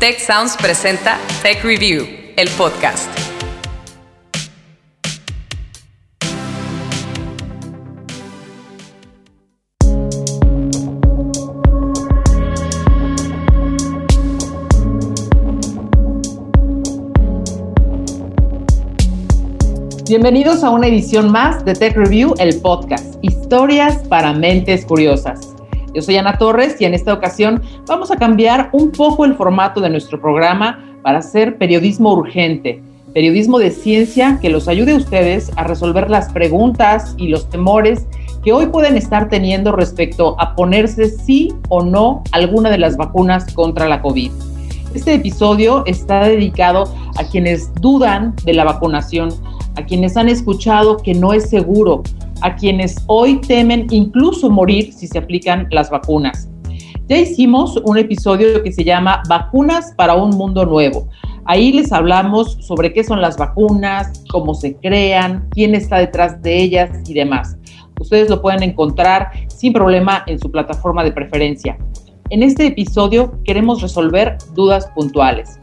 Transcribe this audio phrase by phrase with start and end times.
[0.00, 3.06] Tech Sounds presenta Tech Review, el podcast.
[20.08, 23.16] Bienvenidos a una edición más de Tech Review, el podcast.
[23.20, 25.49] Historias para mentes curiosas.
[25.94, 29.80] Yo soy Ana Torres y en esta ocasión vamos a cambiar un poco el formato
[29.80, 32.80] de nuestro programa para hacer periodismo urgente,
[33.12, 38.06] periodismo de ciencia que los ayude a ustedes a resolver las preguntas y los temores
[38.44, 43.52] que hoy pueden estar teniendo respecto a ponerse sí o no alguna de las vacunas
[43.52, 44.30] contra la COVID.
[44.94, 46.84] Este episodio está dedicado
[47.16, 49.30] a quienes dudan de la vacunación,
[49.76, 52.02] a quienes han escuchado que no es seguro,
[52.42, 56.48] a quienes hoy temen incluso morir si se aplican las vacunas.
[57.08, 61.08] Ya hicimos un episodio que se llama Vacunas para un Mundo Nuevo.
[61.44, 66.62] Ahí les hablamos sobre qué son las vacunas, cómo se crean, quién está detrás de
[66.62, 67.56] ellas y demás.
[67.98, 71.76] Ustedes lo pueden encontrar sin problema en su plataforma de preferencia.
[72.30, 75.58] En este episodio queremos resolver dudas puntuales.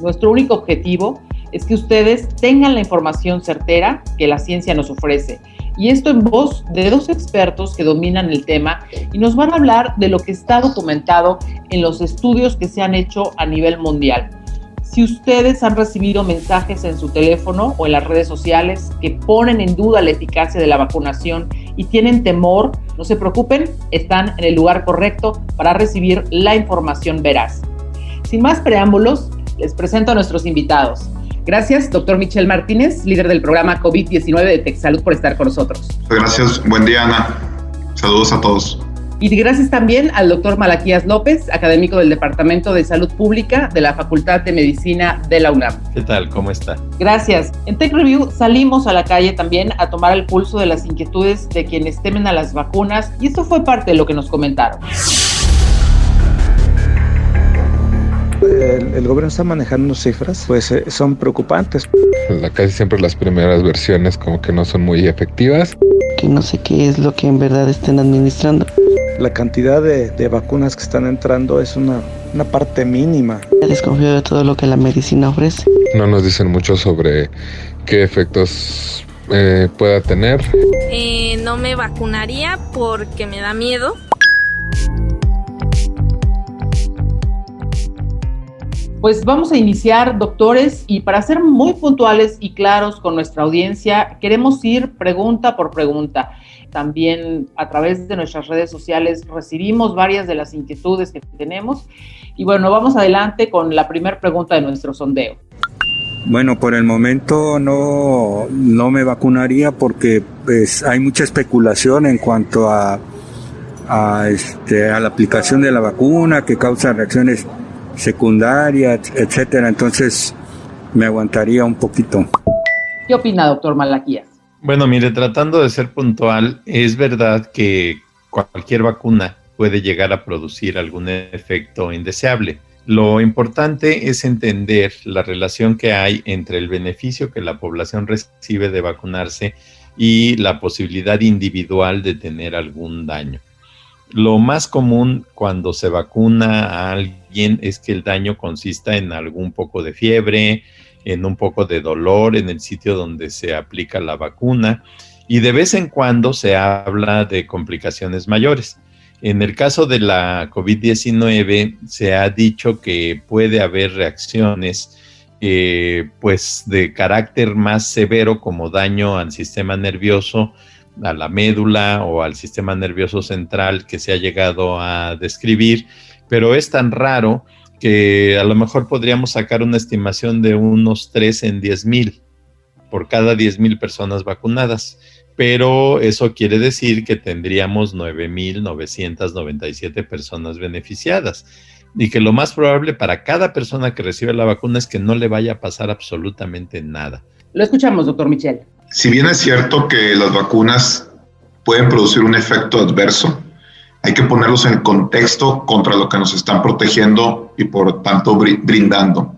[0.00, 1.20] Nuestro único objetivo
[1.52, 5.40] es que ustedes tengan la información certera que la ciencia nos ofrece
[5.76, 8.80] y esto en voz de dos expertos que dominan el tema
[9.12, 11.38] y nos van a hablar de lo que está documentado
[11.70, 14.30] en los estudios que se han hecho a nivel mundial.
[14.82, 19.60] Si ustedes han recibido mensajes en su teléfono o en las redes sociales que ponen
[19.60, 24.44] en duda la eficacia de la vacunación y tienen temor, no se preocupen, están en
[24.44, 27.62] el lugar correcto para recibir la información veraz.
[28.28, 31.08] Sin más preámbulos, les presento a nuestros invitados.
[31.46, 35.88] Gracias, doctor Michel Martínez, líder del programa COVID-19 de TechSalud, por estar con nosotros.
[36.08, 37.38] Gracias, buen día, Ana.
[37.94, 38.80] Saludos a todos.
[39.20, 43.94] Y gracias también al doctor Malaquías López, académico del Departamento de Salud Pública de la
[43.94, 45.74] Facultad de Medicina de la UNAM.
[45.94, 46.28] ¿Qué tal?
[46.28, 46.76] ¿Cómo está?
[46.98, 47.52] Gracias.
[47.66, 51.48] En Tech Review salimos a la calle también a tomar el pulso de las inquietudes
[51.50, 54.80] de quienes temen a las vacunas y esto fue parte de lo que nos comentaron
[58.44, 61.88] el, gobierno está manejando cifras, pues eh, son preocupantes.
[62.28, 65.76] La, casi siempre las primeras versiones como que no son muy efectivas.
[66.18, 68.66] Que no sé qué es lo que en verdad estén administrando.
[69.18, 72.00] La cantidad de, vacunas que están entrando es una,
[72.32, 73.40] una parte mínima.
[73.68, 75.64] Desconfío de todo lo que la medicina ofrece.
[75.94, 77.30] No nos dicen mucho sobre
[77.86, 80.42] qué efectos eh, pueda tener.
[80.90, 83.94] Eh, no me vacunaría porque me da miedo.
[89.04, 94.16] Pues vamos a iniciar, doctores, y para ser muy puntuales y claros con nuestra audiencia,
[94.18, 96.30] queremos ir pregunta por pregunta.
[96.70, 101.86] También a través de nuestras redes sociales recibimos varias de las inquietudes que tenemos.
[102.34, 105.36] Y bueno, vamos adelante con la primera pregunta de nuestro sondeo.
[106.24, 112.70] Bueno, por el momento no, no me vacunaría porque pues, hay mucha especulación en cuanto
[112.70, 112.98] a,
[113.86, 117.46] a, este, a la aplicación de la vacuna que causa reacciones
[117.96, 119.68] secundaria, etcétera.
[119.68, 120.34] Entonces
[120.94, 122.26] me aguantaría un poquito.
[123.06, 124.26] ¿Qué opina, doctor Malaquías?
[124.62, 127.98] Bueno, mire, tratando de ser puntual, es verdad que
[128.30, 132.58] cualquier vacuna puede llegar a producir algún efecto indeseable.
[132.86, 138.68] Lo importante es entender la relación que hay entre el beneficio que la población recibe
[138.70, 139.54] de vacunarse
[139.96, 143.40] y la posibilidad individual de tener algún daño.
[144.14, 149.50] Lo más común cuando se vacuna a alguien es que el daño consista en algún
[149.50, 150.62] poco de fiebre,
[151.04, 154.84] en un poco de dolor en el sitio donde se aplica la vacuna
[155.26, 158.78] y de vez en cuando se habla de complicaciones mayores.
[159.20, 164.96] En el caso de la COVID-19 se ha dicho que puede haber reacciones
[165.40, 170.52] eh, pues de carácter más severo como daño al sistema nervioso,
[171.02, 175.86] a la médula o al sistema nervioso central que se ha llegado a describir,
[176.28, 177.44] pero es tan raro
[177.80, 182.22] que a lo mejor podríamos sacar una estimación de unos 3 en 10 mil
[182.90, 184.98] por cada 10 mil personas vacunadas,
[185.36, 191.44] pero eso quiere decir que tendríamos 9.997 personas beneficiadas
[191.96, 195.14] y que lo más probable para cada persona que recibe la vacuna es que no
[195.14, 197.24] le vaya a pasar absolutamente nada.
[197.52, 198.62] Lo escuchamos, doctor Michel.
[198.94, 201.08] Si bien es cierto que las vacunas
[201.64, 203.40] pueden producir un efecto adverso,
[204.04, 209.34] hay que ponerlos en contexto contra lo que nos están protegiendo y por tanto brindando.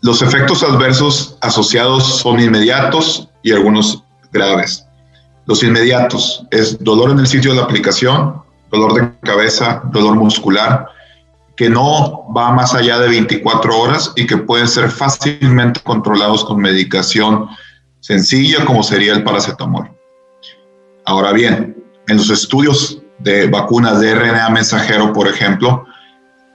[0.00, 4.02] Los efectos adversos asociados son inmediatos y algunos
[4.32, 4.82] graves.
[5.44, 10.86] Los inmediatos es dolor en el sitio de la aplicación, dolor de cabeza, dolor muscular,
[11.54, 16.58] que no va más allá de 24 horas y que pueden ser fácilmente controlados con
[16.60, 17.50] medicación
[18.08, 19.90] sencilla como sería el paracetamol.
[21.04, 21.76] Ahora bien,
[22.06, 25.84] en los estudios de vacunas de RNA mensajero, por ejemplo,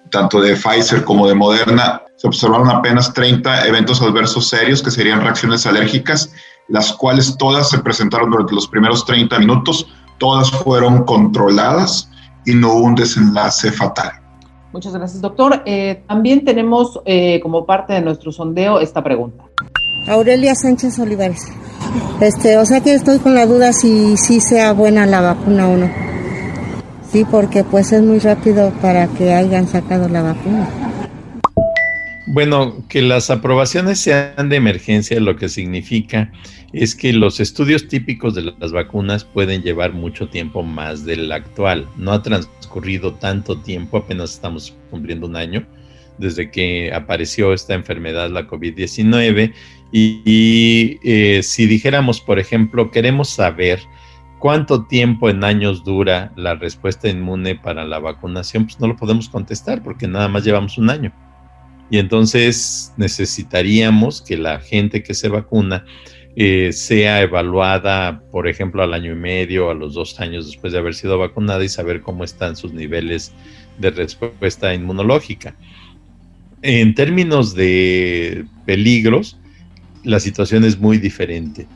[0.09, 5.21] tanto de Pfizer como de Moderna, se observaron apenas 30 eventos adversos serios que serían
[5.21, 6.33] reacciones alérgicas,
[6.69, 9.85] las cuales todas se presentaron durante los primeros 30 minutos,
[10.17, 12.09] todas fueron controladas
[12.47, 14.11] y no un desenlace fatal.
[14.71, 15.61] Muchas gracias, doctor.
[15.67, 19.43] Eh, también tenemos eh, como parte de nuestro sondeo esta pregunta.
[20.07, 21.41] Aurelia Sánchez Olivares.
[22.19, 25.77] Este, o sea que estoy con la duda si sí sea buena la vacuna o
[25.77, 25.91] no.
[27.11, 30.69] Sí, porque pues es muy rápido para que hayan sacado la vacuna.
[32.27, 36.31] Bueno, que las aprobaciones sean de emergencia lo que significa
[36.71, 41.87] es que los estudios típicos de las vacunas pueden llevar mucho tiempo más del actual.
[41.97, 45.67] No ha transcurrido tanto tiempo, apenas estamos cumpliendo un año
[46.17, 49.53] desde que apareció esta enfermedad, la COVID-19.
[49.95, 53.79] Y, eh, si dijéramos, por ejemplo, queremos saber
[54.39, 59.29] cuánto tiempo en años dura la respuesta inmune para la vacunación, pues no lo podemos
[59.29, 61.13] contestar porque nada más llevamos un año.
[61.91, 65.85] Y entonces necesitaríamos que la gente que se vacuna
[66.35, 70.79] eh, sea evaluada, por ejemplo, al año y medio, a los dos años después de
[70.79, 73.31] haber sido vacunada y saber cómo están sus niveles
[73.77, 75.55] de respuesta inmunológica.
[76.63, 79.37] En términos de peligros,
[80.03, 81.67] la situación es muy diferente.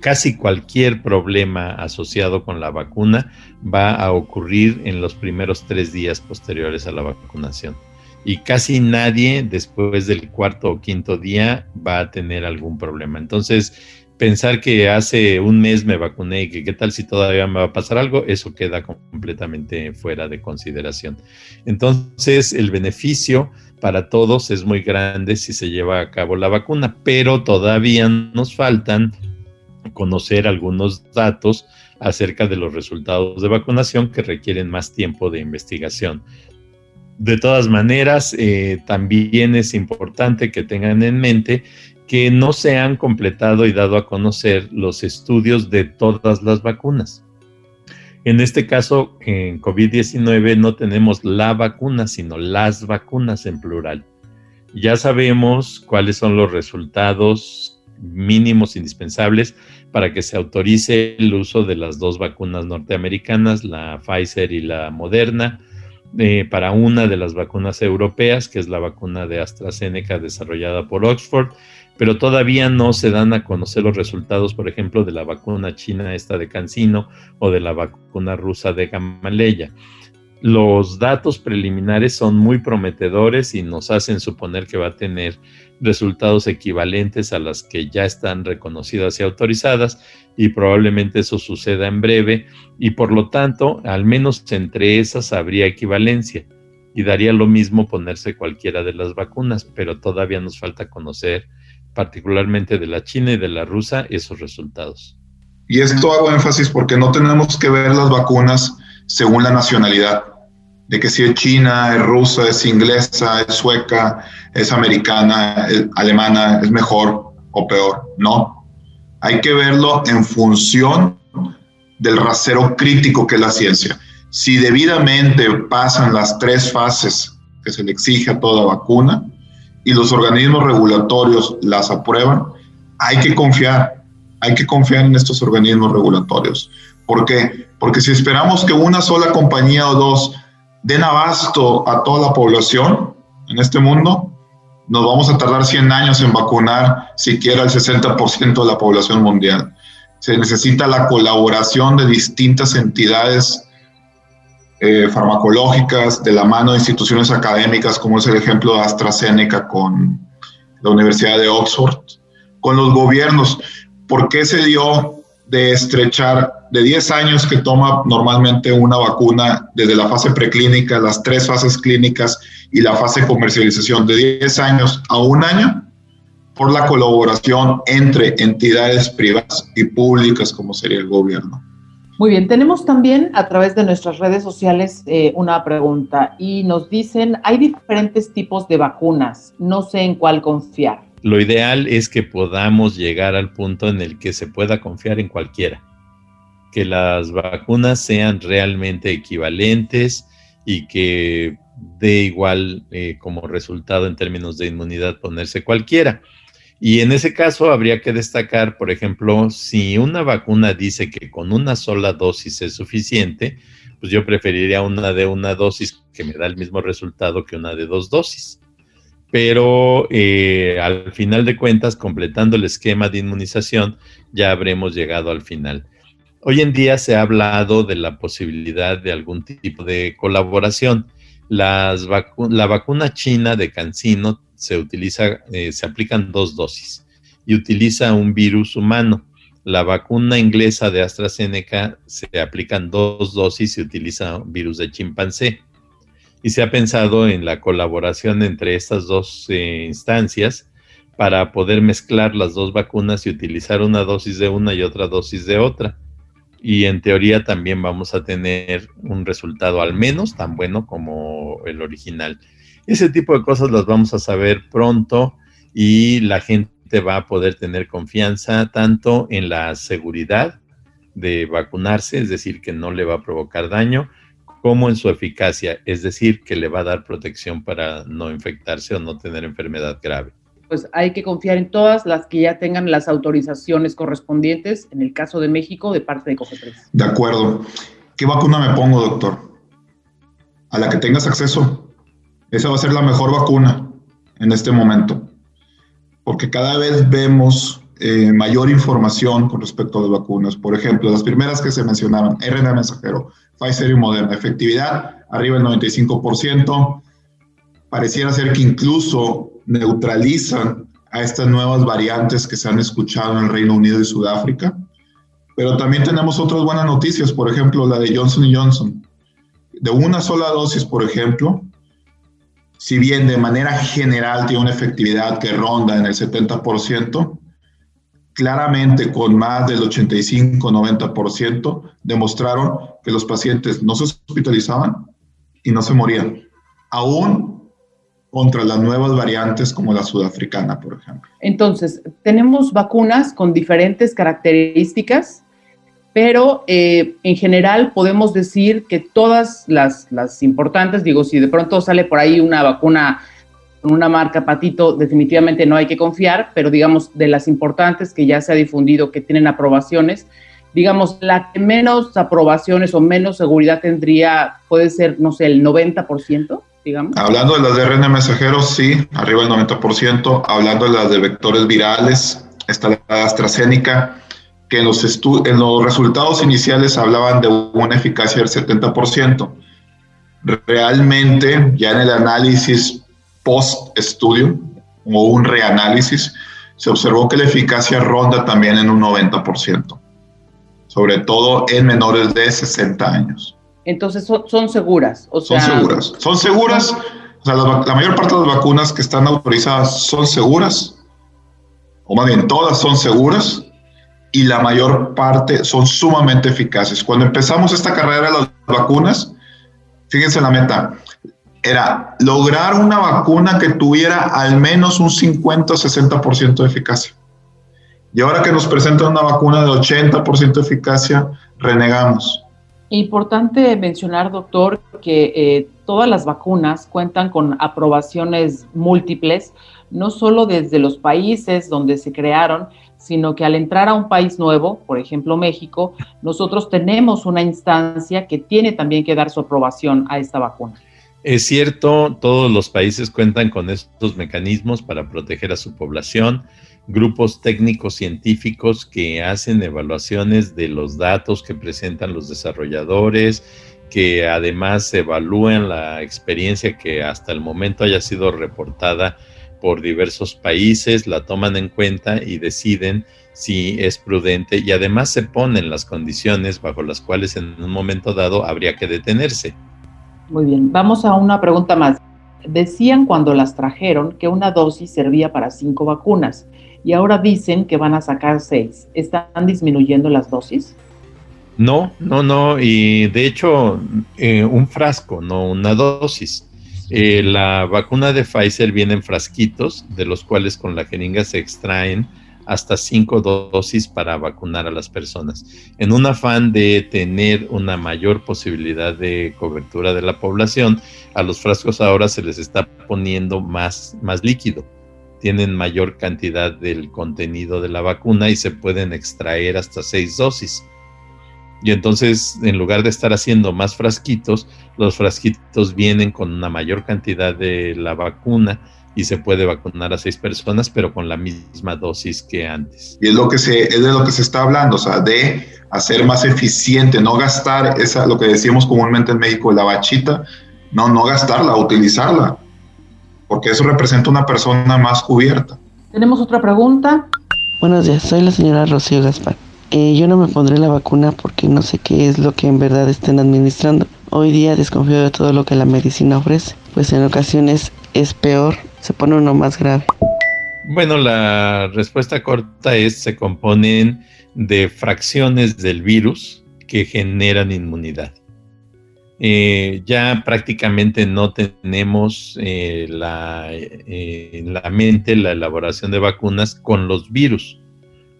[0.00, 3.32] Casi cualquier problema asociado con la vacuna
[3.62, 7.76] va a ocurrir en los primeros tres días posteriores a la vacunación
[8.24, 13.18] y casi nadie después del cuarto o quinto día va a tener algún problema.
[13.18, 17.60] Entonces, pensar que hace un mes me vacuné y que qué tal si todavía me
[17.60, 21.16] va a pasar algo, eso queda completamente fuera de consideración.
[21.66, 23.50] Entonces, el beneficio
[23.82, 28.54] para todos es muy grande si se lleva a cabo la vacuna, pero todavía nos
[28.54, 29.10] faltan
[29.92, 31.66] conocer algunos datos
[31.98, 36.22] acerca de los resultados de vacunación que requieren más tiempo de investigación.
[37.18, 41.64] De todas maneras, eh, también es importante que tengan en mente
[42.06, 47.24] que no se han completado y dado a conocer los estudios de todas las vacunas.
[48.24, 54.04] En este caso, en COVID-19 no tenemos la vacuna, sino las vacunas en plural.
[54.74, 59.54] Ya sabemos cuáles son los resultados mínimos indispensables
[59.90, 64.90] para que se autorice el uso de las dos vacunas norteamericanas, la Pfizer y la
[64.90, 65.60] Moderna,
[66.18, 71.04] eh, para una de las vacunas europeas, que es la vacuna de AstraZeneca desarrollada por
[71.04, 71.48] Oxford,
[71.98, 76.14] pero todavía no se dan a conocer los resultados, por ejemplo, de la vacuna china
[76.14, 77.08] esta de Cancino
[77.38, 79.72] o de la vacuna rusa de Gamaleya.
[80.42, 85.38] Los datos preliminares son muy prometedores y nos hacen suponer que va a tener
[85.80, 90.04] resultados equivalentes a las que ya están reconocidas y autorizadas
[90.36, 92.46] y probablemente eso suceda en breve
[92.78, 96.44] y por lo tanto al menos entre esas habría equivalencia
[96.92, 101.46] y daría lo mismo ponerse cualquiera de las vacunas, pero todavía nos falta conocer
[101.94, 105.18] particularmente de la China y de la rusa esos resultados.
[105.68, 110.24] Y esto hago énfasis porque no tenemos que ver las vacunas según la nacionalidad
[110.88, 116.60] de que si es china, es rusa, es inglesa, es sueca, es americana, es alemana,
[116.62, 118.02] es mejor o peor.
[118.18, 118.66] No.
[119.22, 121.18] Hay que verlo en función
[121.98, 123.98] del rasero crítico que es la ciencia.
[124.30, 127.32] Si debidamente pasan las tres fases
[127.64, 129.24] que se le exige a toda vacuna
[129.84, 132.44] y los organismos regulatorios las aprueban,
[132.98, 134.02] hay que confiar,
[134.40, 136.70] hay que confiar en estos organismos regulatorios.
[137.06, 137.68] ¿Por qué?
[137.78, 140.32] Porque si esperamos que una sola compañía o dos
[140.82, 143.14] den abasto a toda la población
[143.48, 144.32] en este mundo,
[144.88, 149.74] nos vamos a tardar 100 años en vacunar siquiera el 60% de la población mundial.
[150.20, 153.64] Se necesita la colaboración de distintas entidades
[154.84, 160.20] eh, farmacológicas de la mano de instituciones académicas, como es el ejemplo de AstraZeneca con
[160.80, 161.98] la Universidad de Oxford,
[162.58, 163.60] con los gobiernos.
[164.08, 169.94] ¿Por qué se dio de estrechar de 10 años que toma normalmente una vacuna desde
[169.94, 172.40] la fase preclínica, las tres fases clínicas
[172.72, 175.88] y la fase comercialización, de 10 años a un año,
[176.54, 181.62] por la colaboración entre entidades privadas y públicas como sería el gobierno.
[182.18, 186.90] Muy bien, tenemos también a través de nuestras redes sociales eh, una pregunta y nos
[186.90, 191.02] dicen, hay diferentes tipos de vacunas, no sé en cuál confiar.
[191.22, 195.28] Lo ideal es que podamos llegar al punto en el que se pueda confiar en
[195.28, 195.82] cualquiera,
[196.72, 200.26] que las vacunas sean realmente equivalentes
[200.66, 201.56] y que
[201.98, 206.22] dé igual eh, como resultado en términos de inmunidad ponerse cualquiera.
[206.84, 211.52] Y en ese caso habría que destacar, por ejemplo, si una vacuna dice que con
[211.52, 213.58] una sola dosis es suficiente,
[214.00, 217.76] pues yo preferiría una de una dosis que me da el mismo resultado que una
[217.76, 218.60] de dos dosis.
[219.30, 223.96] Pero eh, al final de cuentas, completando el esquema de inmunización,
[224.32, 225.86] ya habremos llegado al final.
[226.40, 231.06] Hoy en día se ha hablado de la posibilidad de algún tipo de colaboración.
[231.48, 232.08] Las
[232.50, 237.04] la vacuna china de Cancino se utiliza, eh, se aplican dos dosis
[237.44, 239.26] y utiliza un virus humano.
[239.64, 245.62] La vacuna inglesa de AstraZeneca se aplican dos dosis y utiliza un virus de chimpancé.
[246.44, 250.70] Y se ha pensado en la colaboración entre estas dos eh, instancias
[251.16, 255.44] para poder mezclar las dos vacunas y utilizar una dosis de una y otra dosis
[255.44, 255.98] de otra.
[256.62, 261.82] Y en teoría también vamos a tener un resultado al menos tan bueno como el
[261.82, 262.38] original.
[262.86, 265.34] Ese tipo de cosas las vamos a saber pronto
[265.72, 270.60] y la gente va a poder tener confianza tanto en la seguridad
[271.14, 274.08] de vacunarse, es decir, que no le va a provocar daño,
[274.62, 278.94] como en su eficacia, es decir, que le va a dar protección para no infectarse
[278.94, 280.32] o no tener enfermedad grave.
[280.68, 285.12] Pues hay que confiar en todas las que ya tengan las autorizaciones correspondientes, en el
[285.12, 286.90] caso de México, de parte de COFEPRIS.
[286.92, 287.66] De acuerdo.
[288.16, 289.52] ¿Qué vacuna me pongo, doctor?
[290.70, 291.81] A la que tengas acceso.
[292.52, 293.88] Esa va a ser la mejor vacuna
[294.38, 295.22] en este momento,
[296.22, 300.54] porque cada vez vemos eh, mayor información con respecto a las vacunas.
[300.54, 305.66] Por ejemplo, las primeras que se mencionaron, RNA mensajero, Pfizer y Moderna, efectividad arriba del
[305.66, 307.02] 95%,
[307.88, 313.50] pareciera ser que incluso neutralizan a estas nuevas variantes que se han escuchado en el
[313.50, 314.76] Reino Unido y Sudáfrica.
[315.56, 319.06] Pero también tenemos otras buenas noticias, por ejemplo, la de Johnson Johnson.
[319.80, 321.62] De una sola dosis, por ejemplo,
[322.82, 327.38] si bien de manera general tiene una efectividad que ronda en el 70%,
[328.32, 335.06] claramente con más del 85-90% demostraron que los pacientes no se hospitalizaban
[335.62, 336.42] y no se morían,
[336.90, 337.70] aún
[338.30, 341.30] contra las nuevas variantes como la sudafricana, por ejemplo.
[341.38, 345.41] Entonces, tenemos vacunas con diferentes características
[346.12, 350.08] pero eh, en general podemos decir que todas las,
[350.42, 353.22] importantes, digo, si de pronto sale por ahí una vacuna
[353.80, 358.26] con una marca patito, definitivamente no hay que confiar, pero digamos, de las importantes que
[358.26, 360.26] ya se ha difundido, que tienen aprobaciones,
[360.74, 366.62] digamos, la que menos aprobaciones o menos seguridad tendría puede ser, no sé, el 90%.
[366.84, 367.16] Digamos.
[367.16, 370.42] Hablando de las de RNA mensajeros, sí, arriba del 90%.
[370.44, 374.16] Hablando de las de vectores virales, está la AstraZeneca,
[374.72, 375.04] que en los,
[375.44, 379.50] en los resultados iniciales hablaban de una eficacia del 70%.
[380.66, 383.02] Realmente, ya en el análisis
[383.42, 384.58] post-estudio
[385.04, 386.32] o un reanálisis,
[386.76, 390.00] se observó que la eficacia ronda también en un 90%,
[390.86, 393.54] sobre todo en menores de 60 años.
[393.84, 395.28] Entonces son, seguras.
[395.32, 396.14] O son seguras.
[396.16, 396.96] Son seguras.
[397.42, 400.94] O sea, la, la, mayor parte de las vacunas que están autorizadas son seguras,
[402.06, 403.66] o más bien todas son seguras,
[404.32, 407.04] y la mayor parte son sumamente eficaces.
[407.04, 409.32] Cuando empezamos esta carrera de las vacunas,
[410.08, 410.94] fíjense la meta,
[411.62, 417.14] era lograr una vacuna que tuviera al menos un 50 o 60% de eficacia.
[418.14, 422.42] Y ahora que nos presentan una vacuna de 80% de eficacia, renegamos.
[422.90, 429.54] Importante mencionar, doctor, que eh, todas las vacunas cuentan con aprobaciones múltiples,
[429.90, 432.68] no solo desde los países donde se crearon,
[433.02, 438.28] sino que al entrar a un país nuevo, por ejemplo México, nosotros tenemos una instancia
[438.28, 440.74] que tiene también que dar su aprobación a esta vacuna.
[441.24, 446.44] Es cierto, todos los países cuentan con estos mecanismos para proteger a su población,
[446.86, 453.44] grupos técnicos científicos que hacen evaluaciones de los datos que presentan los desarrolladores,
[453.90, 459.16] que además evalúan la experiencia que hasta el momento haya sido reportada
[459.62, 465.22] por diversos países, la toman en cuenta y deciden si es prudente y además se
[465.22, 469.54] ponen las condiciones bajo las cuales en un momento dado habría que detenerse.
[470.28, 471.98] Muy bien, vamos a una pregunta más.
[472.44, 476.46] Decían cuando las trajeron que una dosis servía para cinco vacunas
[476.82, 478.88] y ahora dicen que van a sacar seis.
[478.94, 480.74] ¿Están disminuyendo las dosis?
[481.56, 482.58] No, no, no.
[482.58, 483.80] Y de hecho,
[484.16, 486.48] eh, un frasco, no una dosis.
[486.94, 491.38] Eh, la vacuna de Pfizer viene en frasquitos, de los cuales con la jeringa se
[491.38, 492.06] extraen
[492.44, 495.46] hasta cinco dosis para vacunar a las personas.
[495.78, 500.82] En un afán de tener una mayor posibilidad de cobertura de la población,
[501.14, 504.62] a los frascos ahora se les está poniendo más, más líquido.
[505.18, 510.62] Tienen mayor cantidad del contenido de la vacuna y se pueden extraer hasta seis dosis.
[511.62, 516.84] Y entonces, en lugar de estar haciendo más frasquitos, los frasquitos vienen con una mayor
[516.84, 518.60] cantidad de la vacuna
[518.94, 522.98] y se puede vacunar a seis personas, pero con la misma dosis que antes.
[523.00, 525.46] Y es lo que se, es de lo que se está hablando, o sea, de
[525.70, 530.24] hacer más eficiente, no gastar esa, lo que decimos comúnmente en México, la bachita,
[530.72, 532.36] no, no gastarla, utilizarla,
[533.28, 535.58] porque eso representa una persona más cubierta.
[535.92, 537.06] Tenemos otra pregunta.
[537.60, 539.36] Buenos días, soy la señora Rocío Gaspar.
[539.74, 542.58] Eh, yo no me pondré la vacuna porque no sé qué es lo que en
[542.58, 543.86] verdad estén administrando.
[544.10, 548.54] Hoy día desconfío de todo lo que la medicina ofrece, pues en ocasiones es peor,
[548.80, 549.84] se pone uno más grave.
[550.68, 558.12] Bueno, la respuesta corta es se componen de fracciones del virus que generan inmunidad.
[559.20, 566.88] Eh, ya prácticamente no tenemos eh, la, en la mente la elaboración de vacunas con
[566.88, 567.61] los virus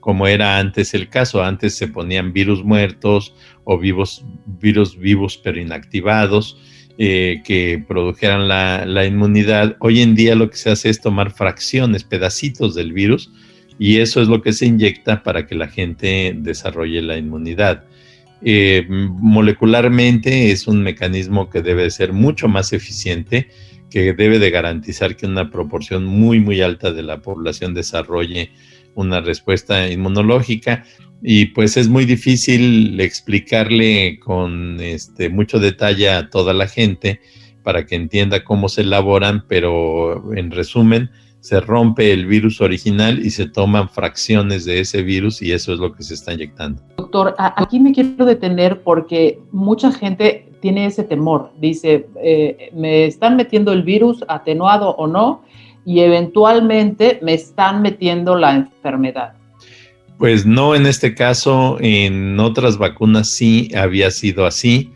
[0.03, 1.45] como era antes el caso.
[1.45, 4.25] Antes se ponían virus muertos o vivos,
[4.61, 6.59] virus vivos pero inactivados
[6.99, 9.77] eh, que produjeran la, inmunidad.
[9.79, 13.31] Hoy en día lo que se hace es tomar fracciones, pedacitos del virus
[13.79, 17.85] y eso es lo que se inyecta para que la gente desarrolle la inmunidad.
[18.45, 23.51] Eh, molecularmente es un mecanismo que debe ser mucho más eficiente,
[23.89, 28.51] que debe de garantizar que una proporción muy, muy alta de la población desarrolle
[28.95, 30.85] una respuesta inmunológica
[31.23, 37.21] y pues es muy difícil explicarle con este, mucho detalle a toda la gente
[37.63, 41.11] para que entienda cómo se elaboran, pero en resumen,
[41.43, 45.81] se rompe el virus original y se toman fracciones de ese virus y eso es
[45.81, 46.83] lo que se está inyectando.
[46.97, 51.51] Doctor, aquí me quiero detener porque mucha gente tiene ese temor.
[51.61, 55.43] Dice, eh, me están metiendo el virus atenuado o no,
[55.85, 59.35] y eventualmente me están metiendo la enfermedad.
[60.19, 64.93] Pues no en este caso, en otras vacunas sí había sido así,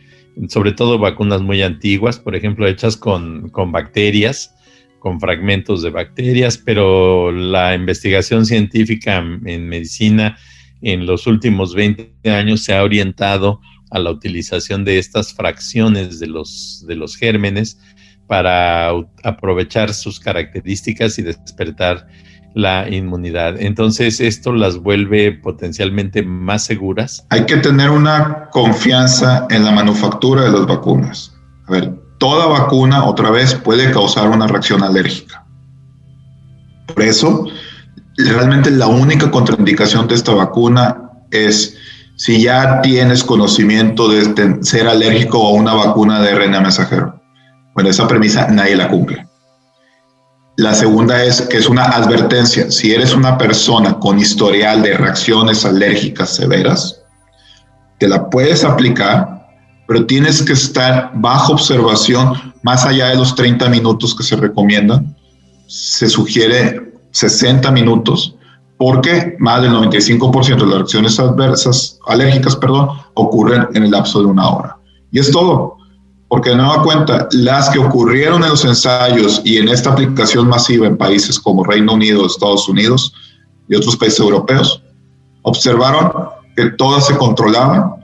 [0.48, 4.54] sobre todo vacunas muy antiguas, por ejemplo, hechas con, con bacterias,
[5.00, 10.36] con fragmentos de bacterias, pero la investigación científica en medicina
[10.82, 16.26] en los últimos 20 años se ha orientado a la utilización de estas fracciones de
[16.26, 17.78] los, de los gérmenes
[18.26, 18.90] para
[19.22, 22.06] aprovechar sus características y despertar
[22.54, 23.60] la inmunidad.
[23.60, 27.26] Entonces esto las vuelve potencialmente más seguras.
[27.28, 31.34] Hay que tener una confianza en la manufactura de las vacunas.
[31.66, 35.44] A ver, toda vacuna otra vez puede causar una reacción alérgica.
[36.86, 37.46] Por eso,
[38.16, 41.76] realmente la única contraindicación de esta vacuna es
[42.16, 47.20] si ya tienes conocimiento de ser alérgico a una vacuna de RNA mensajero.
[47.74, 49.26] Bueno, esa premisa nadie la cumple.
[50.56, 52.70] La segunda es que es una advertencia.
[52.70, 57.02] Si eres una persona con historial de reacciones alérgicas severas,
[57.98, 59.46] te la puedes aplicar,
[59.86, 65.14] pero tienes que estar bajo observación más allá de los 30 minutos que se recomiendan.
[65.66, 68.35] Se sugiere 60 minutos
[68.78, 74.26] porque más del 95% de las reacciones adversas, alérgicas, perdón, ocurren en el lapso de
[74.26, 74.76] una hora.
[75.10, 75.76] Y es todo
[76.28, 80.86] porque de nueva cuenta, las que ocurrieron en los ensayos y en esta aplicación masiva
[80.86, 83.12] en países como Reino Unido, Estados Unidos
[83.68, 84.82] y otros países europeos,
[85.42, 86.10] observaron
[86.56, 87.94] que todas se controlaban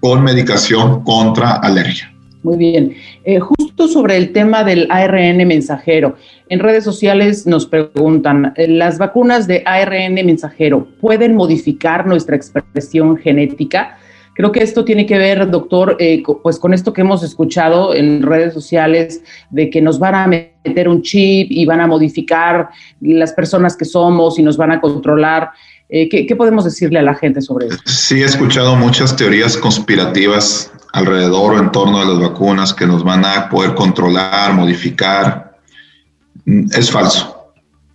[0.00, 2.12] con medicación contra alergia.
[2.42, 2.94] Muy bien.
[3.24, 6.16] Eh, justo sobre el tema del ARN mensajero,
[6.48, 13.98] en redes sociales nos preguntan, ¿las vacunas de ARN mensajero pueden modificar nuestra expresión genética?
[14.38, 18.22] Creo que esto tiene que ver, doctor, eh, pues con esto que hemos escuchado en
[18.22, 19.20] redes sociales,
[19.50, 22.68] de que nos van a meter un chip y van a modificar
[23.00, 25.50] las personas que somos y nos van a controlar.
[25.90, 27.78] Eh, ¿qué, podemos decirle a la gente sobre eso?
[27.86, 33.02] Sí, he escuchado muchas teorías conspirativas alrededor o en torno a las vacunas que nos
[33.02, 35.58] van a poder controlar, modificar.
[36.72, 37.52] Es falso.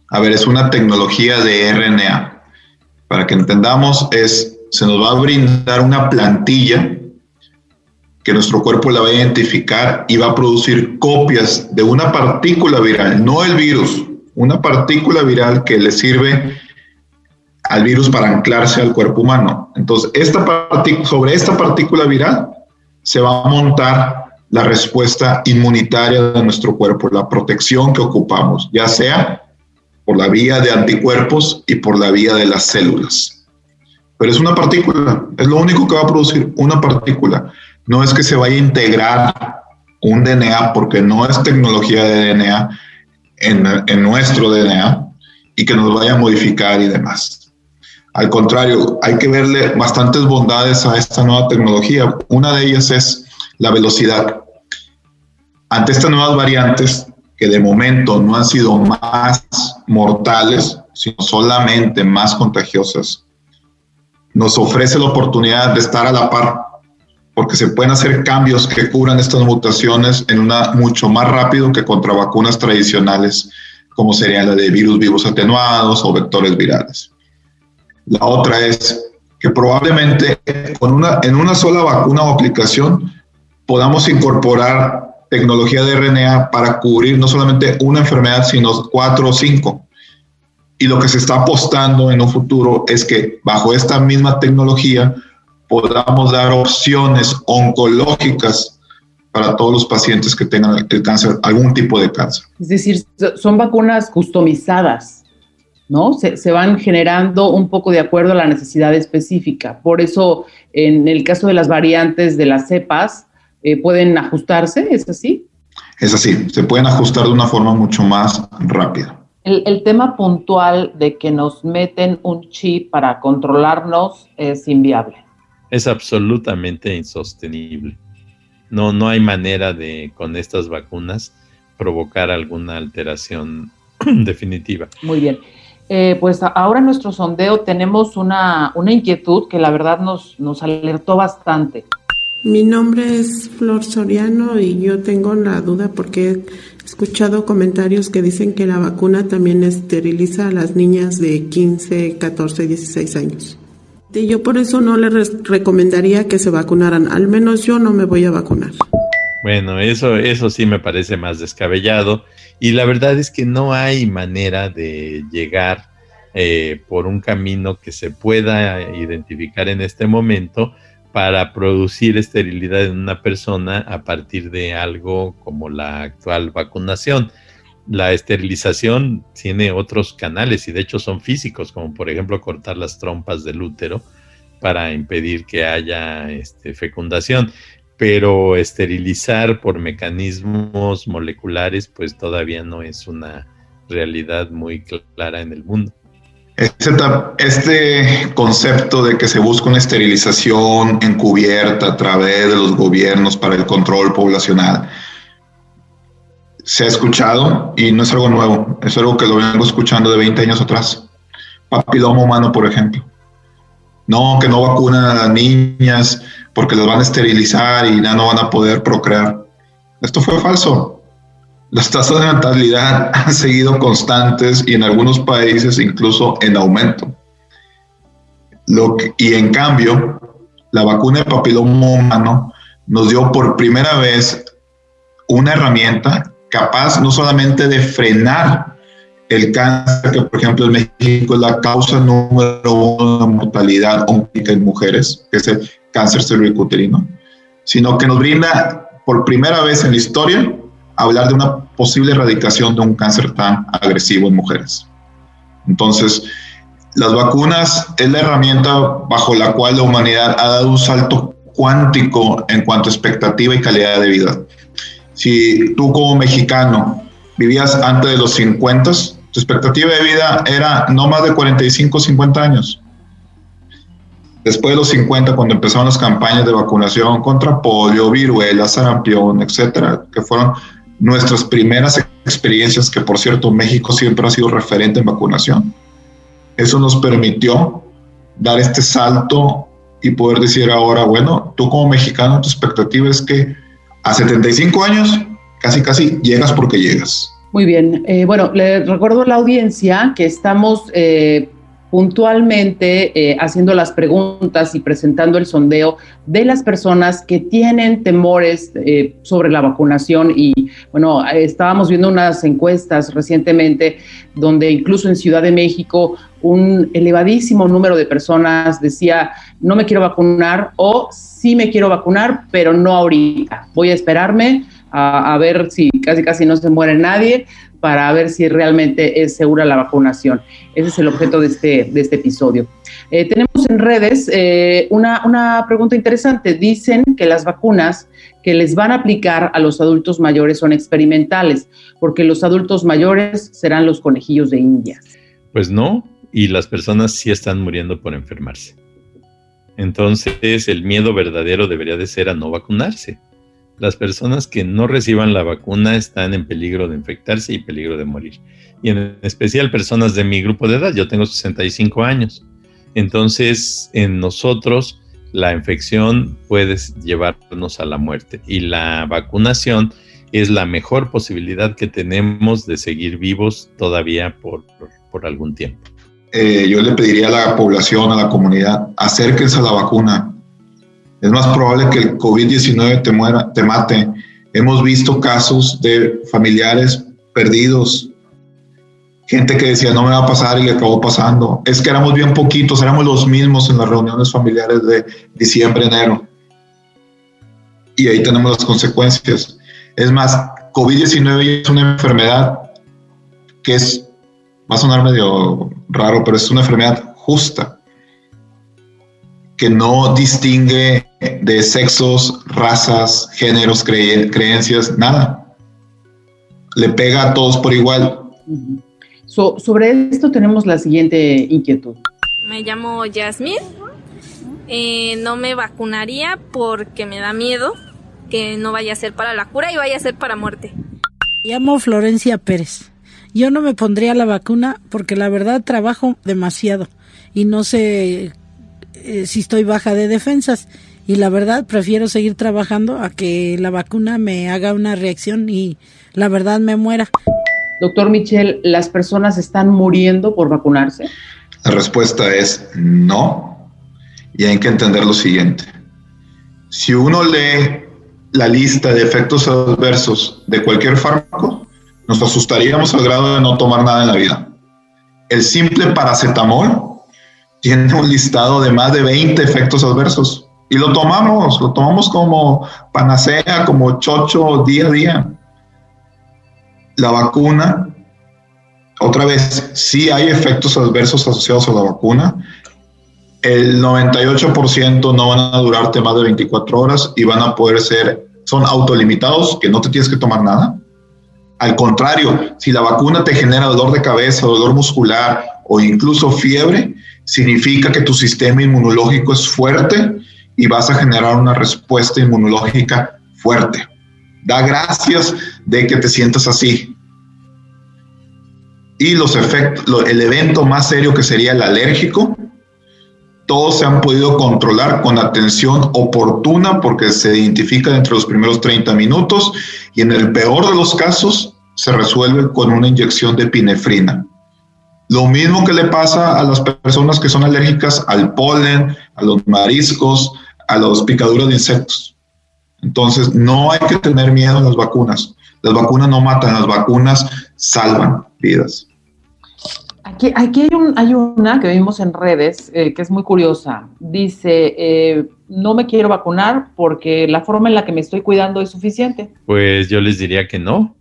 [0.10, 2.42] A ver, es una tecnología de RNA.
[3.08, 6.98] Para que entendamos, es se nos va a brindar una plantilla
[8.24, 12.80] que nuestro cuerpo la va a identificar y va a producir copias de una partícula
[12.80, 14.04] viral, no el virus,
[14.34, 16.58] una partícula viral que le sirve
[17.74, 19.72] al virus para anclarse al cuerpo humano.
[19.76, 20.12] Entonces,
[21.04, 22.50] sobre esta partícula viral
[23.02, 28.88] se va a montar la respuesta inmunitaria de nuestro cuerpo, la protección que ocupamos, ya
[28.88, 29.42] sea
[30.06, 33.46] por la vía de anticuerpos y por la vía de las células.
[34.20, 37.52] Pero es una partícula, es lo único que va a producir una partícula.
[37.88, 39.34] No es que se vaya a integrar
[40.02, 42.70] un DNA, porque no es tecnología de DNA
[43.38, 45.08] en, en nuestro DNA
[45.56, 47.43] y que nos vaya a modificar y demás.
[48.14, 52.16] Al contrario, hay que verle bastantes bondades a esta nueva tecnología.
[52.28, 53.26] Una de ellas es
[53.58, 54.42] la velocidad.
[55.70, 59.46] Ante estas nuevas variantes, que de momento no han sido más
[59.88, 63.26] mortales, sino solamente más contagiosas,
[64.36, 66.62] nos ofrece la oportunidad de estar a la par,
[67.34, 71.84] porque se pueden hacer cambios que cubran estas mutaciones en una mucho más rápido que
[71.84, 73.50] contra vacunas tradicionales,
[73.96, 77.13] como serían la de virus vivos atenuados o vectores virales.
[78.06, 80.40] La otra es que probablemente
[80.80, 83.12] con una, en una sola vacuna o aplicación
[83.66, 89.86] podamos incorporar tecnología de RNA para cubrir no solamente una enfermedad, sino cuatro o cinco.
[90.78, 95.16] Y lo que se está apostando en un futuro es que bajo esta misma tecnología
[95.68, 98.80] podamos dar opciones oncológicas
[99.32, 102.46] para todos los pacientes que tengan el cáncer, algún tipo de cáncer.
[102.60, 103.04] Es decir,
[103.36, 105.23] son vacunas customizadas,
[105.90, 106.14] ¿no?
[106.14, 109.80] Se, se, van generando un poco de acuerdo a la necesidad específica.
[109.82, 113.28] Por eso, en el caso de las variantes de las cepas,
[113.64, 115.48] eh, pueden ajustarse, ¿es así?
[116.00, 119.20] Es así, se pueden ajustar de una forma mucho más rápida.
[119.46, 125.16] El, el, tema puntual de que nos meten un chip para controlarnos es inviable.
[125.70, 127.98] Es absolutamente insostenible.
[128.70, 131.34] No, no hay manera de, con estas vacunas,
[131.78, 133.72] provocar alguna alteración
[134.06, 134.88] definitiva.
[135.02, 135.40] Muy bien.
[135.90, 140.64] Eh, pues ahora en nuestro sondeo tenemos una, una inquietud que la verdad nos, nos
[140.64, 141.86] alertó bastante.
[142.44, 146.46] Mi nombre es Flor Soriano y yo tengo la duda porque he
[146.86, 152.68] escuchado comentarios que dicen que la vacuna también esteriliza a las niñas de 15, 14,
[152.68, 153.58] 16 años.
[154.14, 158.04] Y yo por eso no les recomendaría que se vacunaran, al menos yo no me
[158.04, 158.72] voy a vacunar.
[159.44, 162.24] Bueno, eso, eso sí me parece más descabellado
[162.62, 165.90] y la verdad es que no hay manera de llegar
[166.34, 170.74] eh, por un camino que se pueda identificar en este momento
[171.12, 177.30] para producir esterilidad en una persona a partir de algo como la actual vacunación.
[177.86, 182.98] La esterilización tiene otros canales y de hecho son físicos, como por ejemplo cortar las
[182.98, 184.02] trompas del útero
[184.62, 187.52] para impedir que haya este, fecundación.
[188.04, 193.48] Pero esterilizar por mecanismos moleculares, pues todavía no es una
[193.88, 195.94] realidad muy clara en el mundo.
[196.58, 196.92] Este,
[197.38, 203.56] este, concepto de que se busca una esterilización encubierta a través de los gobiernos para
[203.56, 204.90] el control poblacional
[206.66, 210.18] se ha escuchado y no es algo nuevo, es algo que lo vengo escuchando de
[210.18, 211.08] 20 años atrás.
[211.70, 213.02] Papiloma humano, por ejemplo.
[214.08, 216.22] No, que no vacunan a las niñas
[216.54, 219.46] porque las van a esterilizar y ya no van a poder procrear.
[220.02, 221.02] Esto fue falso.
[221.72, 227.12] Las tasas de natalidad han seguido constantes y en algunos países incluso en aumento.
[228.68, 230.20] Lo y en cambio,
[230.72, 232.54] la vacuna de papiloma humano
[232.88, 234.46] nos dio por primera vez
[235.28, 238.78] una herramienta capaz no solamente de frenar
[239.30, 244.64] el cáncer, que por ejemplo en México es la causa número uno de mortalidad en
[244.64, 247.08] mujeres, que es el cáncer cervicuterino,
[247.64, 250.54] sino que nos brinda por primera vez en la historia
[250.96, 254.86] hablar de una posible erradicación de un cáncer tan agresivo en mujeres.
[255.68, 256.24] Entonces,
[256.96, 258.78] las vacunas es la herramienta
[259.10, 263.62] bajo la cual la humanidad ha dado un salto cuántico en cuanto a expectativa y
[263.62, 264.38] calidad de vida.
[265.14, 267.04] Si tú como mexicano
[267.38, 268.92] vivías antes de los 50,
[269.32, 272.83] tu expectativa de vida era no más de 45 o 50 años.
[274.44, 280.04] Después de los 50, cuando empezaron las campañas de vacunación contra polio, viruela, sarampión, etcétera,
[280.12, 280.54] que fueron
[281.00, 285.74] nuestras primeras experiencias, que por cierto México siempre ha sido referente en vacunación.
[286.58, 287.84] Eso nos permitió
[288.38, 289.68] dar este salto
[290.02, 293.56] y poder decir ahora, bueno, tú como mexicano, tu expectativa es que
[294.04, 295.20] a 75 años
[295.62, 297.34] casi casi llegas porque llegas.
[297.54, 301.50] Muy bien, eh, bueno, le recuerdo a la audiencia que estamos eh,
[301.94, 308.72] puntualmente eh, haciendo las preguntas y presentando el sondeo de las personas que tienen temores
[308.74, 310.34] eh, sobre la vacunación.
[310.36, 314.00] Y bueno, estábamos viendo unas encuestas recientemente
[314.34, 319.30] donde incluso en Ciudad de México un elevadísimo número de personas decía
[319.62, 324.66] no me quiero vacunar o sí me quiero vacunar, pero no ahorita, voy a esperarme
[324.94, 327.48] a, ver si casi casi no se muere nadie
[327.80, 330.42] para ver si realmente es segura la vacunación.
[330.76, 332.68] Ese es el objeto de este, de este episodio.
[333.12, 336.54] Eh, tenemos en redes eh, una, una pregunta interesante.
[336.54, 338.08] Dicen que las vacunas
[338.44, 341.68] que les van a aplicar a los adultos mayores son experimentales,
[342.00, 345.00] porque los adultos mayores serán los conejillos de India.
[345.52, 348.76] Pues no, y las personas sí están muriendo por enfermarse.
[349.76, 353.18] Entonces el miedo verdadero debería de ser a no vacunarse.
[353.80, 358.06] Las personas que no reciban la vacuna están en peligro de infectarse y peligro de
[358.06, 358.40] morir.
[358.82, 362.46] Y en especial personas de mi grupo de edad, yo tengo 65 años.
[362.96, 369.92] Entonces en nosotros la infección puede llevarnos a la muerte y la vacunación
[370.32, 374.64] es la mejor posibilidad que tenemos de seguir vivos todavía por,
[375.12, 375.80] por algún tiempo.
[376.32, 380.33] Eh, yo le pediría a la población, a la comunidad, acérquense a la vacuna.
[381.24, 384.10] Es más probable que el COVID-19 te, muera, te mate.
[384.52, 387.02] Hemos visto casos de familiares
[387.34, 388.10] perdidos,
[389.28, 391.62] gente que decía no me va a pasar y le acabó pasando.
[391.64, 395.06] Es que éramos bien poquitos, éramos los mismos en las reuniones familiares de
[395.36, 396.28] diciembre, enero.
[397.96, 399.58] Y ahí tenemos las consecuencias.
[399.96, 400.38] Es más,
[400.74, 402.60] COVID-19 es una enfermedad
[403.64, 404.06] que es
[404.70, 407.80] va a sonar medio raro, pero es una enfermedad justa,
[409.64, 411.08] que no distingue
[411.42, 415.56] de sexos, razas, géneros, creencias, nada.
[416.76, 418.20] Le pega a todos por igual.
[419.26, 421.96] sobre esto tenemos la siguiente inquietud.
[422.46, 423.56] Me llamo Yasmin.
[424.68, 427.74] Eh, no me vacunaría porque me da miedo
[428.30, 430.74] que no vaya a ser para la cura y vaya a ser para muerte.
[431.46, 432.92] Me llamo Florencia Pérez.
[433.34, 436.90] Yo no me pondría la vacuna porque la verdad trabajo demasiado
[437.34, 438.34] y no sé
[438.96, 440.68] eh, si estoy baja de defensas
[441.06, 445.78] y la verdad prefiero seguir trabajando a que la vacuna me haga una reacción y
[446.14, 447.10] la verdad me muera.
[447.82, 451.10] Doctor Michel, ¿las personas están muriendo por vacunarse?
[451.66, 453.70] La respuesta es no.
[454.36, 455.66] Y hay que entender lo siguiente.
[456.70, 457.84] Si uno lee
[458.32, 461.68] la lista de efectos adversos de cualquier fármaco,
[462.08, 464.50] nos asustaríamos al grado de no tomar nada en la vida.
[465.30, 466.93] El simple paracetamol
[467.64, 472.68] tiene un listado de más de 20 efectos adversos y lo tomamos, lo tomamos como
[472.92, 475.30] panacea, como chocho día a día.
[476.98, 477.88] La vacuna,
[479.00, 482.36] otra vez, sí hay efectos adversos asociados a la vacuna.
[483.44, 488.28] El 98% no van a durarte más de 24 horas y van a poder ser,
[488.44, 490.78] son autolimitados, que no te tienes que tomar nada
[491.64, 496.94] al contrario, si la vacuna te genera dolor de cabeza, dolor muscular o incluso fiebre,
[497.26, 500.18] significa que tu sistema inmunológico es fuerte
[500.56, 503.88] y vas a generar una respuesta inmunológica fuerte.
[504.46, 505.34] Da gracias
[505.66, 506.96] de que te sientas así.
[509.00, 512.38] Y los efectos, el evento más serio que sería el alérgico,
[513.48, 518.94] todos se han podido controlar con atención oportuna porque se identifica entre los primeros 30
[518.94, 519.52] minutos
[519.94, 524.26] y en el peor de los casos se resuelve con una inyección de epinefrina.
[525.10, 529.46] Lo mismo que le pasa a las personas que son alérgicas al polen, a los
[529.48, 530.32] mariscos,
[530.68, 532.16] a las picaduras de insectos.
[532.82, 535.36] Entonces, no hay que tener miedo a las vacunas.
[535.62, 538.88] Las vacunas no matan, las vacunas salvan vidas.
[540.04, 543.88] Aquí, aquí hay, un, hay una que vimos en redes eh, que es muy curiosa.
[544.00, 548.60] Dice, eh, no me quiero vacunar porque la forma en la que me estoy cuidando
[548.60, 549.34] es suficiente.
[549.46, 550.96] Pues yo les diría que no,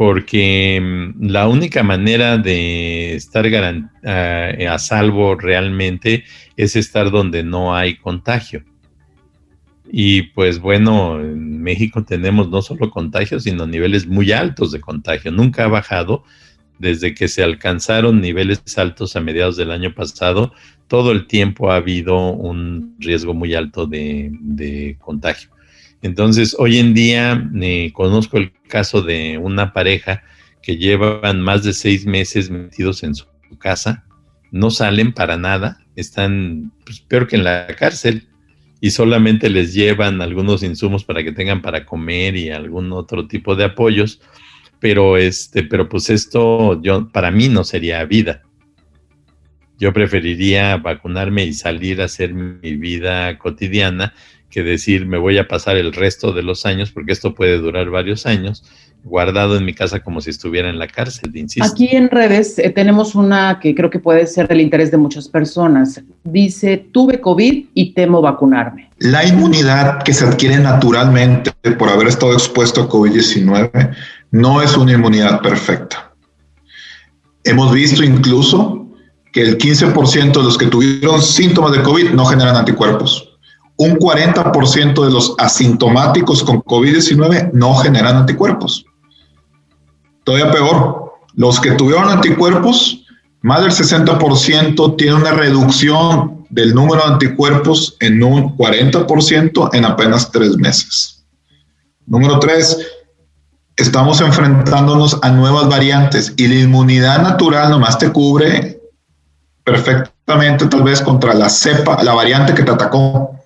[0.00, 6.24] porque mm, la única manera de estar a, salvo realmente
[6.56, 8.64] es estar donde no hay contagio.
[9.92, 15.32] Y pues bueno, en México tenemos no solo contagios, sino niveles muy altos de contagio.
[15.32, 16.24] Nunca ha bajado
[16.78, 20.54] desde que se alcanzaron niveles altos a mediados del año pasado.
[20.88, 25.50] Todo el tiempo ha habido un riesgo muy alto de contagio.
[26.02, 30.22] Entonces, hoy en día eh, conozco el caso de una pareja
[30.62, 33.26] que llevan más de seis meses metidos en su
[33.58, 34.04] casa,
[34.50, 38.28] no salen para nada, están pues, peor que en la cárcel
[38.80, 43.54] y solamente les llevan algunos insumos para que tengan para comer y algún otro tipo
[43.54, 44.20] de apoyos,
[44.80, 48.42] pero este, pero pues esto yo para mí no sería vida.
[49.78, 54.14] Yo preferiría vacunarme y salir a hacer mi vida cotidiana
[54.50, 57.88] que decir me voy a pasar el resto de los años, porque esto puede durar
[57.90, 58.64] varios años,
[59.04, 61.70] guardado en mi casa como si estuviera en la cárcel, insisto.
[61.70, 65.28] Aquí en redes eh, tenemos una que creo que puede ser del interés de muchas
[65.28, 66.02] personas.
[66.24, 68.90] Dice, tuve COVID y temo vacunarme.
[68.98, 73.96] La inmunidad que se adquiere naturalmente por haber estado expuesto a COVID-19
[74.32, 76.12] no es una inmunidad perfecta.
[77.44, 78.86] Hemos visto incluso
[79.32, 83.29] que el 15% de los que tuvieron síntomas de COVID no generan anticuerpos.
[83.80, 88.84] Un 40% de los asintomáticos con COVID-19 no generan anticuerpos.
[90.22, 93.06] Todavía peor, los que tuvieron anticuerpos,
[93.40, 100.30] más del 60% tiene una reducción del número de anticuerpos en un 40% en apenas
[100.30, 101.24] tres meses.
[102.04, 102.76] Número tres,
[103.76, 108.78] estamos enfrentándonos a nuevas variantes y la inmunidad natural nomás te cubre
[109.64, 113.39] perfectamente tal vez contra la cepa, la variante que te atacó,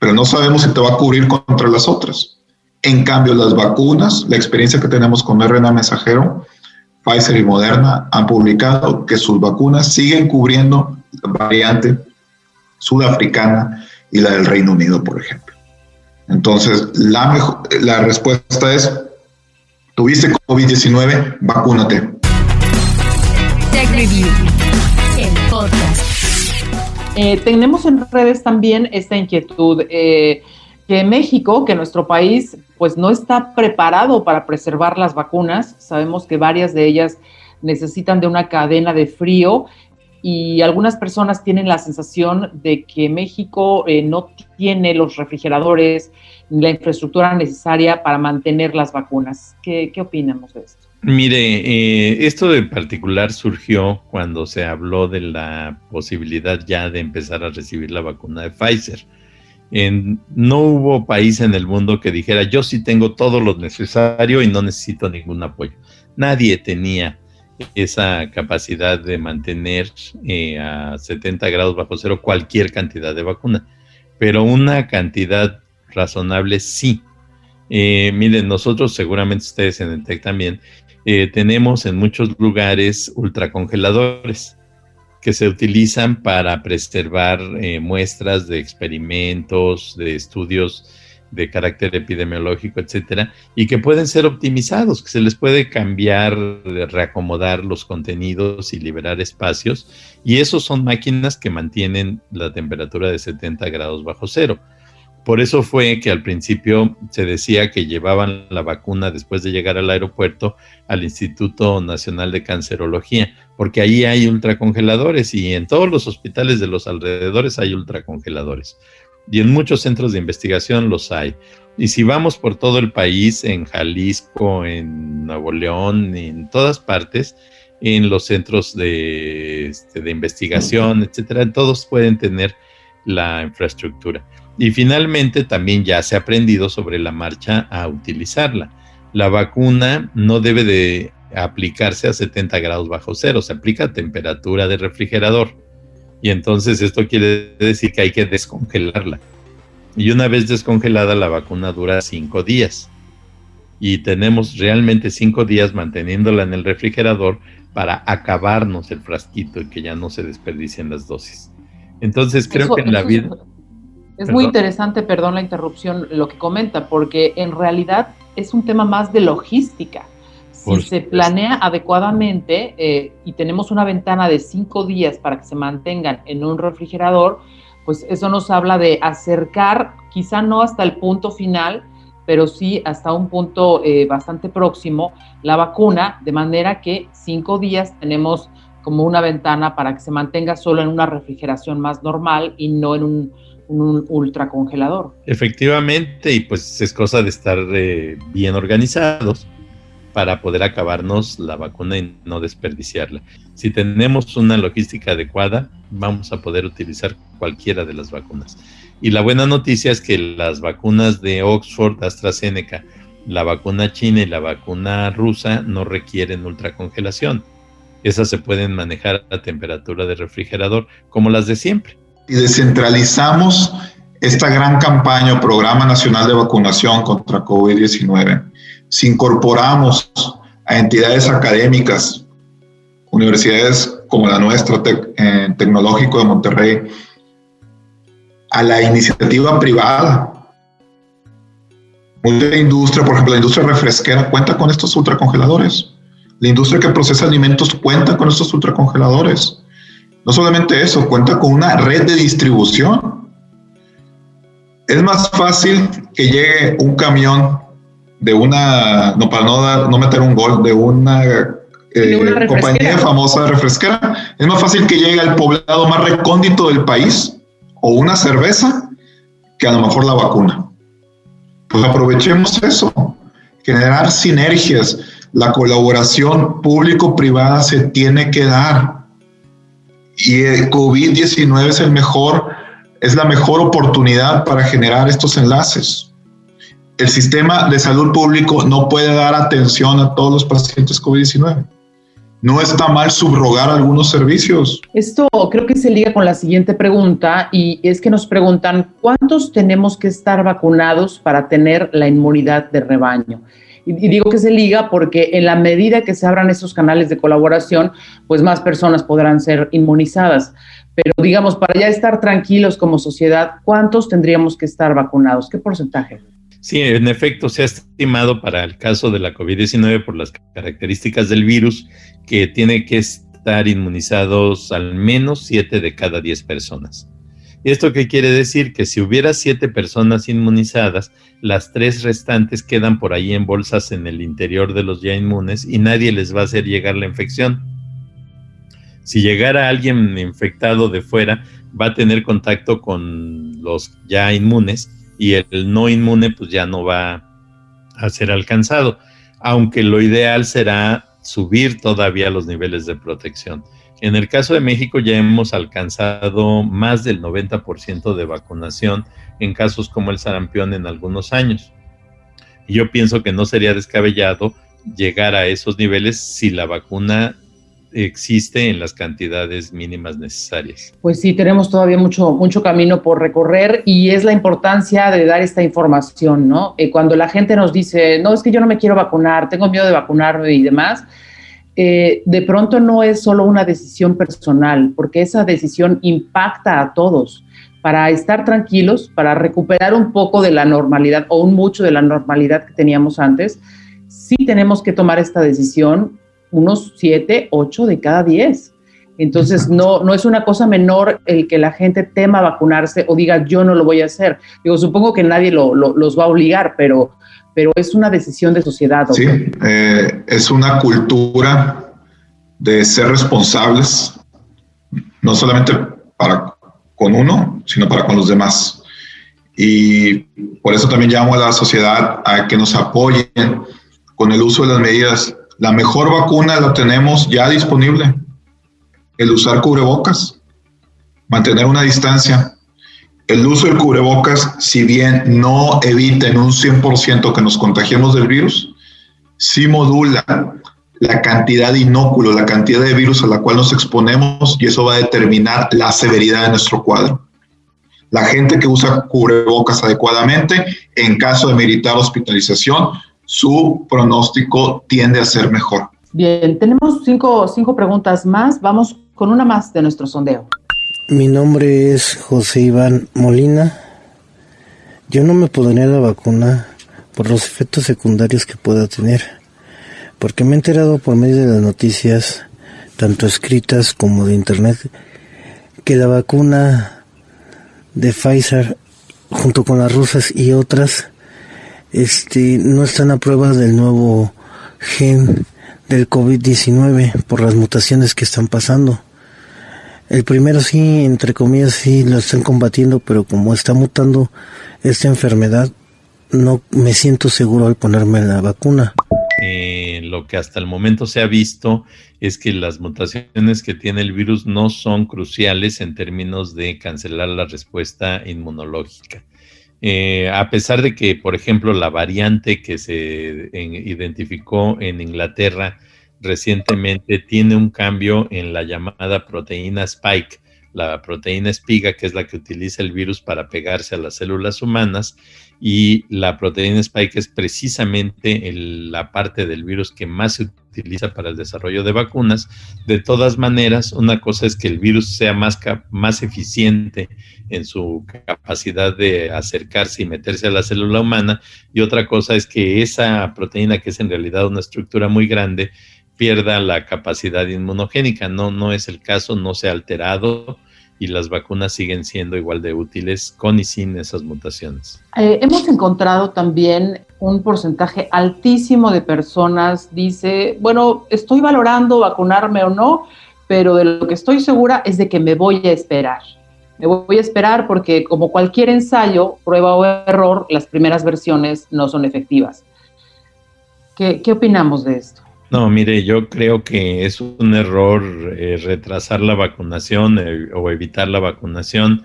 [0.00, 2.38] pero no sabemos si te va a cubrir contra las otras.
[2.82, 6.46] En cambio, las vacunas, la experiencia que tenemos con RNA mensajero,
[7.04, 11.98] Pfizer y Moderna han publicado que sus vacunas siguen cubriendo la variante
[12.78, 15.54] sudafricana y la del Reino Unido, por ejemplo.
[16.28, 18.90] Entonces, la, respuesta es,
[19.96, 22.10] tuviste COVID-19, vacúnate.
[23.92, 24.28] Review,
[25.18, 26.09] el podcast.
[27.16, 29.84] Eh, tenemos en redes también esta inquietud.
[29.90, 30.42] Eh,
[30.86, 35.76] que México, que nuestro país, pues no está preparado para preservar las vacunas.
[35.78, 37.18] Sabemos que varias de ellas
[37.62, 39.66] necesitan de una cadena de frío
[40.22, 46.10] y algunas personas tienen la sensación de que México eh, no tiene los refrigeradores
[46.50, 49.56] la infraestructura necesaria para mantener las vacunas.
[49.62, 50.89] ¿Qué, qué opinamos de esto?
[51.02, 57.42] Mire, eh, esto en particular surgió cuando se habló de la posibilidad ya de empezar
[57.42, 59.06] a recibir la vacuna de Pfizer
[59.70, 64.48] no hubo país en el mundo que dijera yo sí tengo todo lo necesario y
[64.48, 65.72] no necesito ningún apoyo.
[66.16, 67.18] Nadie tenía
[67.74, 69.92] esa capacidad de mantener
[70.24, 73.66] eh, a 70 grados bajo cero cualquier cantidad de vacuna,
[74.18, 75.60] pero una cantidad
[75.90, 77.02] razonable sí.
[77.72, 80.60] Eh, miren, nosotros seguramente ustedes en el TEC también
[81.04, 84.56] eh, tenemos en muchos lugares ultracongeladores
[85.22, 90.84] que se utilizan para preservar eh, muestras de experimentos, de estudios
[91.30, 97.64] de carácter epidemiológico, etcétera, y que pueden ser optimizados, que se les puede cambiar, reacomodar
[97.64, 103.68] los contenidos y liberar espacios, y esos son máquinas que mantienen la temperatura de 70
[103.70, 104.58] grados bajo cero.
[105.24, 109.76] Por eso fue que al principio se decía que llevaban la vacuna después de llegar
[109.76, 110.56] al aeropuerto
[110.88, 116.68] al Instituto Nacional de Cancerología, porque ahí hay ultracongeladores y en todos los hospitales de
[116.68, 118.78] los alrededores hay ultracongeladores.
[119.30, 121.34] Y en muchos centros de investigación los hay.
[121.76, 127.36] Y si vamos por todo el país, en Jalisco, en Nuevo León, en todas partes,
[127.80, 132.54] en los centros de, este, de investigación, etcétera, todos pueden tener
[133.04, 134.24] la infraestructura.
[134.58, 138.70] Y finalmente también ya se ha aprendido sobre la marcha a utilizarla.
[139.12, 144.68] La vacuna no debe de aplicarse a 70 grados bajo cero, se aplica a temperatura
[144.68, 145.54] de refrigerador.
[146.22, 149.18] Y entonces esto quiere decir que hay que descongelarla.
[149.96, 152.88] Y una vez descongelada la vacuna dura cinco días.
[153.80, 157.38] Y tenemos realmente cinco días manteniéndola en el refrigerador
[157.72, 161.50] para acabarnos el frasquito y que ya no se desperdicien las dosis.
[162.00, 163.30] Entonces creo que en la vida...
[164.20, 168.84] Es muy interesante, perdón la interrupción, lo que comenta, porque en realidad es un tema
[168.84, 170.04] más de logística.
[170.52, 175.56] Si se planea adecuadamente eh, y tenemos una ventana de cinco días para que se
[175.56, 177.40] mantengan en un refrigerador,
[177.86, 181.82] pues eso nos habla de acercar, quizá no hasta el punto final,
[182.26, 187.98] pero sí hasta un punto eh, bastante próximo, la vacuna, de manera que cinco días
[188.00, 188.50] tenemos
[188.82, 192.94] como una ventana para que se mantenga solo en una refrigeración más normal y no
[192.94, 193.32] en un
[193.70, 195.14] un ultracongelador.
[195.26, 199.46] Efectivamente, y pues es cosa de estar eh, bien organizados
[200.12, 203.22] para poder acabarnos la vacuna y no desperdiciarla.
[203.54, 208.58] Si tenemos una logística adecuada, vamos a poder utilizar cualquiera de las vacunas.
[209.00, 212.84] Y la buena noticia es que las vacunas de Oxford, AstraZeneca,
[213.26, 217.44] la vacuna china y la vacuna rusa no requieren ultracongelación.
[218.02, 222.00] Esas se pueden manejar a temperatura de refrigerador como las de siempre
[222.30, 223.74] y descentralizamos
[224.20, 228.52] esta gran campaña o programa nacional de vacunación contra COVID-19,
[228.88, 230.12] si incorporamos
[230.64, 232.24] a entidades académicas,
[233.10, 236.82] universidades como la nuestra, eh, Tecnológico de Monterrey,
[238.52, 240.32] a la iniciativa privada.
[242.22, 245.94] Mucha industria, por ejemplo, la industria refresquera cuenta con estos ultracongeladores.
[246.38, 249.59] La industria que procesa alimentos cuenta con estos ultracongeladores.
[250.30, 253.28] No solamente eso, cuenta con una red de distribución.
[254.86, 257.58] Es más fácil que llegue un camión
[258.20, 263.48] de una, no para no, no meter un gol, de una eh, compañía famosa de
[263.48, 267.36] refresquera, es más fácil que llegue al poblado más recóndito del país
[267.80, 268.88] o una cerveza
[269.58, 270.64] que a lo mejor la vacuna.
[271.70, 273.16] Pues aprovechemos eso,
[273.64, 274.96] generar sinergias.
[275.32, 278.99] La colaboración público-privada se tiene que dar.
[280.24, 282.48] Y el COVID-19 es el mejor,
[283.00, 286.12] es la mejor oportunidad para generar estos enlaces.
[286.98, 291.64] El sistema de salud público no puede dar atención a todos los pacientes COVID-19
[292.42, 294.80] no está mal subrogar algunos servicios.
[294.94, 299.52] Esto creo que se liga con la siguiente pregunta y es que nos preguntan cuántos
[299.52, 303.42] tenemos que estar vacunados para tener la inmunidad de rebaño.
[303.98, 307.16] Y, digo que se liga porque en la medida que se abran esos canales de
[307.16, 307.92] colaboración,
[308.26, 310.54] pues más personas podrán ser inmunizadas.
[310.94, 315.48] Pero digamos, para ya estar tranquilos como sociedad, ¿cuántos tendríamos que estar vacunados?
[315.48, 316.20] ¿Qué porcentaje?
[316.60, 321.28] Sí, en efecto, se ha estimado para el caso de la COVID-19 por las características
[321.28, 321.88] del virus
[322.26, 327.09] que tiene que estar inmunizados al menos 7 de cada 10 personas.
[327.62, 328.72] ¿Esto qué quiere decir?
[328.72, 334.06] Que si hubiera 7 personas inmunizadas, las tres restantes quedan por ahí en bolsas en
[334.06, 337.62] el interior de los ya inmunes y nadie les va a hacer llegar la infección.
[339.04, 341.44] Si llegara alguien infectado de fuera,
[341.78, 346.82] va a tener contacto con los ya inmunes y el no inmune pues ya no
[346.82, 347.28] va
[347.96, 348.98] a ser alcanzado,
[349.38, 353.62] aunque lo ideal será subir todavía los niveles de protección.
[354.00, 359.04] En el caso de México ya hemos alcanzado más del 90% de vacunación
[359.40, 361.72] en casos como el sarampión en algunos años.
[362.66, 364.54] Y yo pienso que no sería descabellado
[364.96, 367.36] llegar a esos niveles si la vacuna
[367.92, 370.94] existe en las cantidades mínimas necesarias.
[371.02, 375.42] Pues sí, tenemos todavía mucho, mucho camino por recorrer y es la importancia de dar
[375.42, 376.74] esta información, ¿no?
[376.78, 379.68] Eh, cuando la gente nos dice, no, es que yo no me quiero vacunar, tengo
[379.68, 381.04] miedo de vacunarme y demás,
[381.76, 387.44] eh, de pronto no es solo una decisión personal, porque esa decisión impacta a todos.
[387.82, 392.02] Para estar tranquilos, para recuperar un poco de la normalidad o un mucho de la
[392.02, 393.58] normalidad que teníamos antes,
[394.08, 396.18] sí tenemos que tomar esta decisión
[396.50, 398.74] unos 7, 8 de cada 10.
[399.22, 403.44] Entonces, no, no es una cosa menor el que la gente tema vacunarse o diga
[403.44, 404.38] yo no lo voy a hacer.
[404.64, 407.12] Digo, supongo que nadie lo, los va a obligar, pero,
[407.54, 409.06] pero es una decisión de sociedad.
[409.12, 409.26] Sí,
[409.62, 411.92] eh, es una cultura
[412.58, 414.18] de ser responsables,
[415.20, 415.74] no solamente
[416.16, 416.54] para
[416.94, 418.82] con uno, sino para con los demás.
[419.54, 420.20] Y
[420.62, 423.28] por eso también llamo a la sociedad a que nos apoyen
[424.14, 428.14] con el uso de las medidas la mejor vacuna la tenemos ya disponible.
[429.20, 430.40] El usar cubrebocas,
[431.28, 432.54] mantener una distancia.
[433.26, 438.28] El uso del cubrebocas, si bien no evita en un 100% que nos contagiemos del
[438.28, 438.74] virus,
[439.36, 440.24] sí modula
[441.00, 444.86] la cantidad de inóculo, la cantidad de virus a la cual nos exponemos y eso
[444.86, 447.20] va a determinar la severidad de nuestro cuadro.
[448.08, 450.64] La gente que usa cubrebocas adecuadamente,
[450.96, 452.92] en caso de meritar hospitalización,
[453.26, 455.90] su pronóstico tiende a ser mejor.
[456.12, 458.60] Bien, tenemos cinco, cinco preguntas más.
[458.60, 460.48] Vamos con una más de nuestro sondeo.
[461.10, 463.78] Mi nombre es José Iván Molina.
[465.10, 466.68] Yo no me pondría la vacuna
[467.14, 469.22] por los efectos secundarios que pueda tener,
[470.18, 472.46] porque me he enterado por medio de las noticias,
[472.96, 474.78] tanto escritas como de internet,
[475.84, 477.04] que la vacuna
[477.94, 478.78] de Pfizer,
[479.28, 481.08] junto con las rusas y otras,
[481.92, 484.32] este, no están a prueba del nuevo
[484.78, 485.44] gen
[485.90, 488.98] del COVID-19 por las mutaciones que están pasando.
[490.10, 494.28] El primero sí, entre comillas, sí lo están combatiendo, pero como está mutando
[494.82, 495.70] esta enfermedad,
[496.32, 498.92] no me siento seguro al ponerme la vacuna.
[499.40, 501.84] Eh, lo que hasta el momento se ha visto
[502.18, 507.28] es que las mutaciones que tiene el virus no son cruciales en términos de cancelar
[507.28, 509.22] la respuesta inmunológica.
[509.80, 515.78] Eh, a pesar de que, por ejemplo, la variante que se identificó en Inglaterra
[516.20, 520.40] recientemente tiene un cambio en la llamada proteína spike,
[520.72, 524.62] la proteína espiga, que es la que utiliza el virus para pegarse a las células
[524.62, 525.16] humanas,
[525.60, 531.28] y la proteína spike es precisamente la parte del virus que más se utiliza para
[531.28, 532.48] el desarrollo de vacunas.
[532.86, 535.58] De todas maneras, una cosa es que el virus sea más,
[535.90, 537.08] más eficiente
[537.50, 541.42] en su capacidad de acercarse y meterse a la célula humana
[541.74, 545.72] y otra cosa es que esa proteína, que es en realidad una estructura muy grande,
[546.20, 548.28] pierda la capacidad inmunogénica.
[548.28, 550.58] No, no es el caso, no se ha alterado
[550.98, 555.02] y las vacunas siguen siendo igual de útiles con y sin esas mutaciones.
[555.16, 562.68] Eh, hemos encontrado también un porcentaje altísimo de personas dice, bueno, estoy valorando vacunarme o
[562.68, 563.06] no,
[563.48, 566.20] pero de lo que estoy segura es de que me voy a esperar.
[566.76, 571.88] Me voy a esperar porque como cualquier ensayo, prueba o error, las primeras versiones no
[571.88, 572.62] son efectivas.
[573.96, 575.19] ¿Qué, qué opinamos de esto?
[575.50, 578.02] No, mire, yo creo que es un error
[578.38, 582.04] eh, retrasar la vacunación eh, o evitar la vacunación.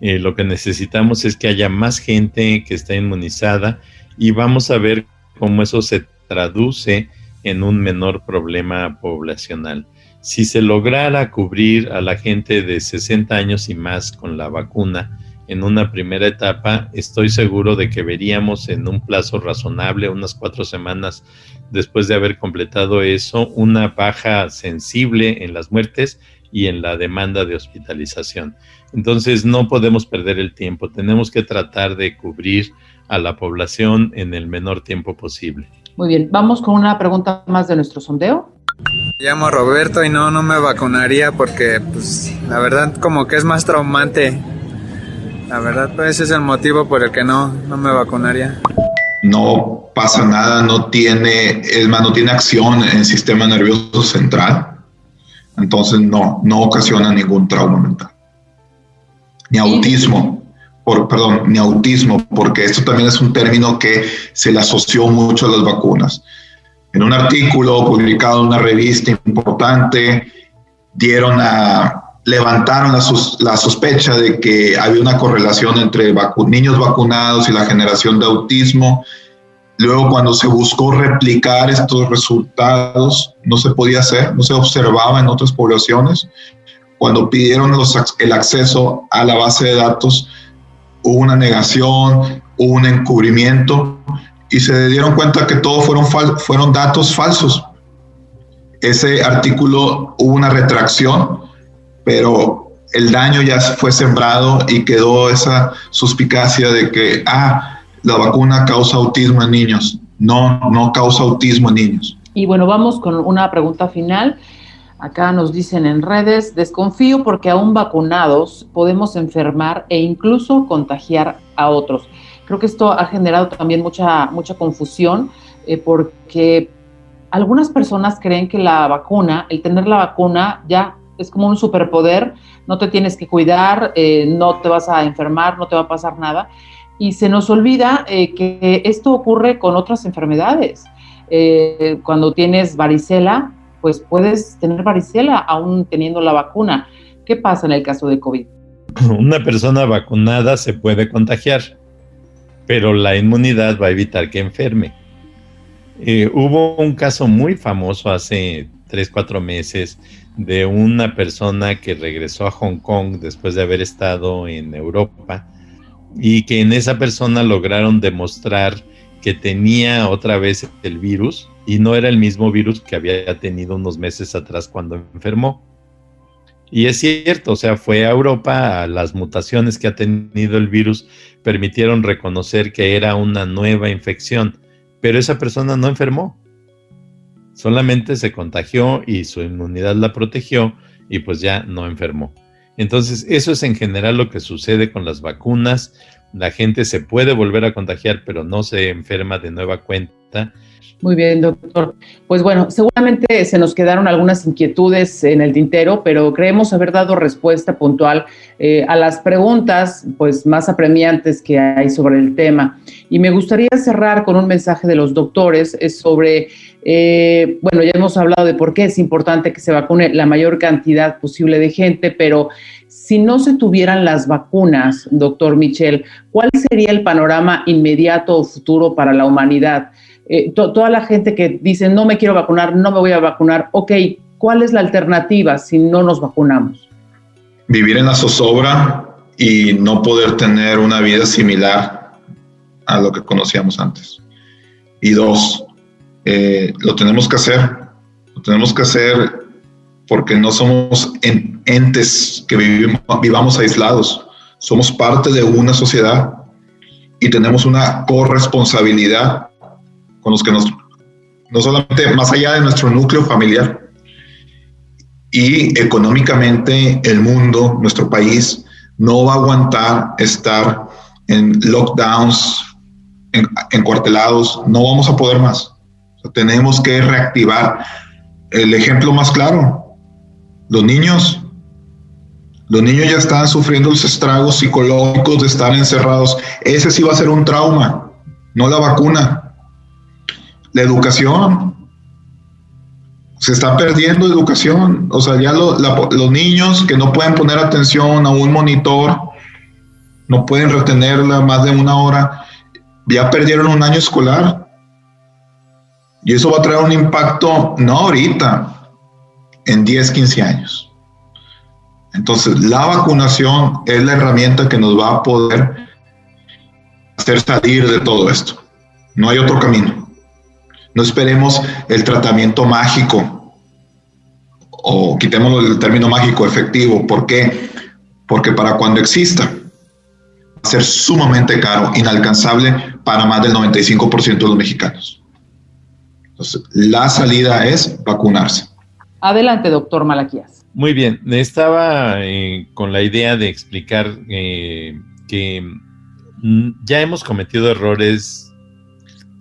[0.00, 3.80] Eh, lo que necesitamos es que haya más gente que esté inmunizada
[4.16, 5.04] y vamos a ver
[5.38, 7.10] cómo eso se traduce
[7.42, 9.86] en un menor problema poblacional.
[10.22, 15.18] Si se lograra cubrir a la gente de 60 años y más con la vacuna
[15.48, 20.64] en una primera etapa, estoy seguro de que veríamos en un plazo razonable, unas cuatro
[20.64, 21.24] semanas,
[21.70, 26.20] después de haber completado eso, una baja sensible en las muertes
[26.52, 28.56] y en la demanda de hospitalización.
[28.92, 32.72] Entonces no podemos perder el tiempo, tenemos que tratar de cubrir
[33.08, 35.68] a la población en el menor tiempo posible.
[35.96, 38.52] Muy bien, vamos con una pregunta más de nuestro sondeo.
[39.18, 43.44] Me llamo Roberto y no, no me vacunaría porque pues la verdad como que es
[43.44, 44.38] más traumante.
[45.48, 48.60] La verdad pues ese es el motivo por el que no, no me vacunaría
[49.26, 54.78] no pasa nada, no tiene, es más, no tiene acción en el sistema nervioso central,
[55.56, 58.10] entonces no, no ocasiona ningún trauma mental.
[59.50, 60.42] Ni autismo,
[60.84, 65.46] por, perdón, ni autismo, porque esto también es un término que se le asoció mucho
[65.46, 66.22] a las vacunas.
[66.92, 70.32] En un artículo publicado en una revista importante,
[70.94, 73.00] dieron a, levantaron la,
[73.38, 76.12] la, sospecha de que había una correlación entre
[76.48, 79.04] niños vacunados y la generación de autismo.
[79.78, 85.28] Luego, cuando se buscó replicar estos resultados, no se podía hacer, no se observaba en
[85.28, 86.28] otras poblaciones.
[86.98, 90.28] Cuando pidieron los, el acceso a la base de datos,
[91.04, 94.00] hubo una negación, hubo un encubrimiento
[94.50, 96.04] y se dieron cuenta que todos fueron,
[96.38, 97.62] fueron datos falsos.
[98.80, 101.45] Ese artículo hubo una retracción
[102.06, 108.64] pero el daño ya fue sembrado y quedó esa suspicacia de que, ah, la vacuna
[108.64, 109.98] causa autismo en niños.
[110.20, 112.16] No, no causa autismo en niños.
[112.32, 114.38] Y bueno, vamos con una pregunta final.
[115.00, 121.70] Acá nos dicen en redes, desconfío porque aún vacunados podemos enfermar e incluso contagiar a
[121.70, 122.08] otros.
[122.44, 125.30] Creo que esto ha generado también mucha, mucha confusión
[125.66, 126.70] eh, porque
[127.32, 132.34] algunas personas creen que la vacuna, el tener la vacuna ya es como un superpoder,
[132.66, 135.88] no te tienes que cuidar, eh, no te vas a enfermar, no te va a
[135.88, 136.48] pasar nada.
[136.98, 140.84] Y se nos olvida eh, que esto ocurre con otras enfermedades.
[141.28, 146.88] Eh, cuando tienes varicela, pues puedes tener varicela aún teniendo la vacuna.
[147.24, 148.46] ¿Qué pasa en el caso de COVID?
[149.18, 151.62] Una persona vacunada se puede contagiar,
[152.66, 154.94] pero la inmunidad va a evitar que enferme.
[156.32, 159.98] hubo un caso muy famoso hace tres, cuatro meses
[160.36, 165.48] de una persona que regresó a Hong Kong después de haber estado en Europa
[166.18, 168.74] y que en esa persona lograron demostrar
[169.22, 173.76] que tenía otra vez el virus y no era el mismo virus que había tenido
[173.76, 175.64] unos meses atrás cuando enfermó.
[176.70, 181.08] Y es cierto, o sea, fue a Europa, las mutaciones que ha tenido el virus
[181.42, 184.58] permitieron reconocer que era una nueva infección,
[185.00, 186.40] pero esa persona no enfermó
[187.56, 190.74] solamente se contagió y su inmunidad la protegió
[191.08, 192.32] y pues ya no enfermó.
[192.76, 195.94] Entonces, eso es en general lo que sucede con las vacunas.
[196.34, 200.52] La gente se puede volver a contagiar, pero no se enferma de nueva cuenta.
[201.02, 201.94] Muy bien, doctor.
[202.26, 207.14] Pues bueno, seguramente se nos quedaron algunas inquietudes en el tintero, pero creemos haber dado
[207.14, 208.24] respuesta puntual
[208.58, 212.78] eh, a las preguntas pues, más apremiantes que hay sobre el tema.
[213.10, 216.48] Y me gustaría cerrar con un mensaje de los doctores sobre
[216.88, 220.60] eh, bueno, ya hemos hablado de por qué es importante que se vacune la mayor
[220.60, 222.50] cantidad posible de gente, pero
[222.86, 228.94] si no se tuvieran las vacunas, doctor Michel, ¿cuál sería el panorama inmediato o futuro
[228.94, 229.90] para la humanidad?
[230.28, 233.68] Eh, toda la gente que dice, no me quiero vacunar, no me voy a vacunar,
[233.72, 233.90] ok,
[234.38, 236.88] ¿cuál es la alternativa si no nos vacunamos?
[237.66, 242.12] Vivir en la zozobra y no poder tener una vida similar
[242.86, 244.22] a lo que conocíamos antes.
[245.00, 245.65] Y dos,
[246.26, 247.78] eh, lo tenemos que hacer,
[248.34, 249.46] lo tenemos que hacer
[250.08, 254.26] porque no somos entes que vivimos, vivamos aislados,
[254.58, 256.34] somos parte de una sociedad
[257.20, 259.48] y tenemos una corresponsabilidad
[260.20, 260.66] con los que nos,
[261.50, 263.82] no solamente más allá de nuestro núcleo familiar.
[265.30, 268.64] y económicamente el mundo, nuestro país,
[268.98, 270.88] no va a aguantar estar
[271.28, 272.64] en lockdowns,
[273.32, 275.75] en, encuartelados, no vamos a poder más.
[276.32, 277.84] Tenemos que reactivar.
[278.50, 279.96] El ejemplo más claro,
[280.68, 281.42] los niños.
[282.68, 286.36] Los niños ya están sufriendo los estragos psicológicos de estar encerrados.
[286.62, 288.10] Ese sí va a ser un trauma,
[288.54, 289.52] no la vacuna.
[290.72, 291.76] La educación,
[293.38, 295.08] se está perdiendo educación.
[295.10, 299.18] O sea, ya los niños que no pueden poner atención a un monitor,
[300.28, 302.44] no pueden retenerla más de una hora,
[303.06, 304.65] ya perdieron un año escolar.
[306.26, 308.90] Y eso va a traer un impacto, no ahorita,
[309.64, 310.92] en 10, 15 años.
[312.14, 315.86] Entonces, la vacunación es la herramienta que nos va a poder
[317.16, 318.60] hacer salir de todo esto.
[319.14, 320.08] No hay otro camino.
[320.96, 323.54] No esperemos el tratamiento mágico
[324.70, 327.06] o quitemos el término mágico efectivo.
[327.06, 327.70] ¿Por qué?
[328.26, 332.74] Porque para cuando exista va a ser sumamente caro, inalcanzable
[333.04, 335.22] para más del 95% de los mexicanos.
[336.36, 338.66] Entonces, la salida es vacunarse.
[339.22, 340.66] Adelante, doctor Malaquías.
[340.74, 345.62] Muy bien, estaba eh, con la idea de explicar eh, que
[346.42, 348.52] mm, ya hemos cometido errores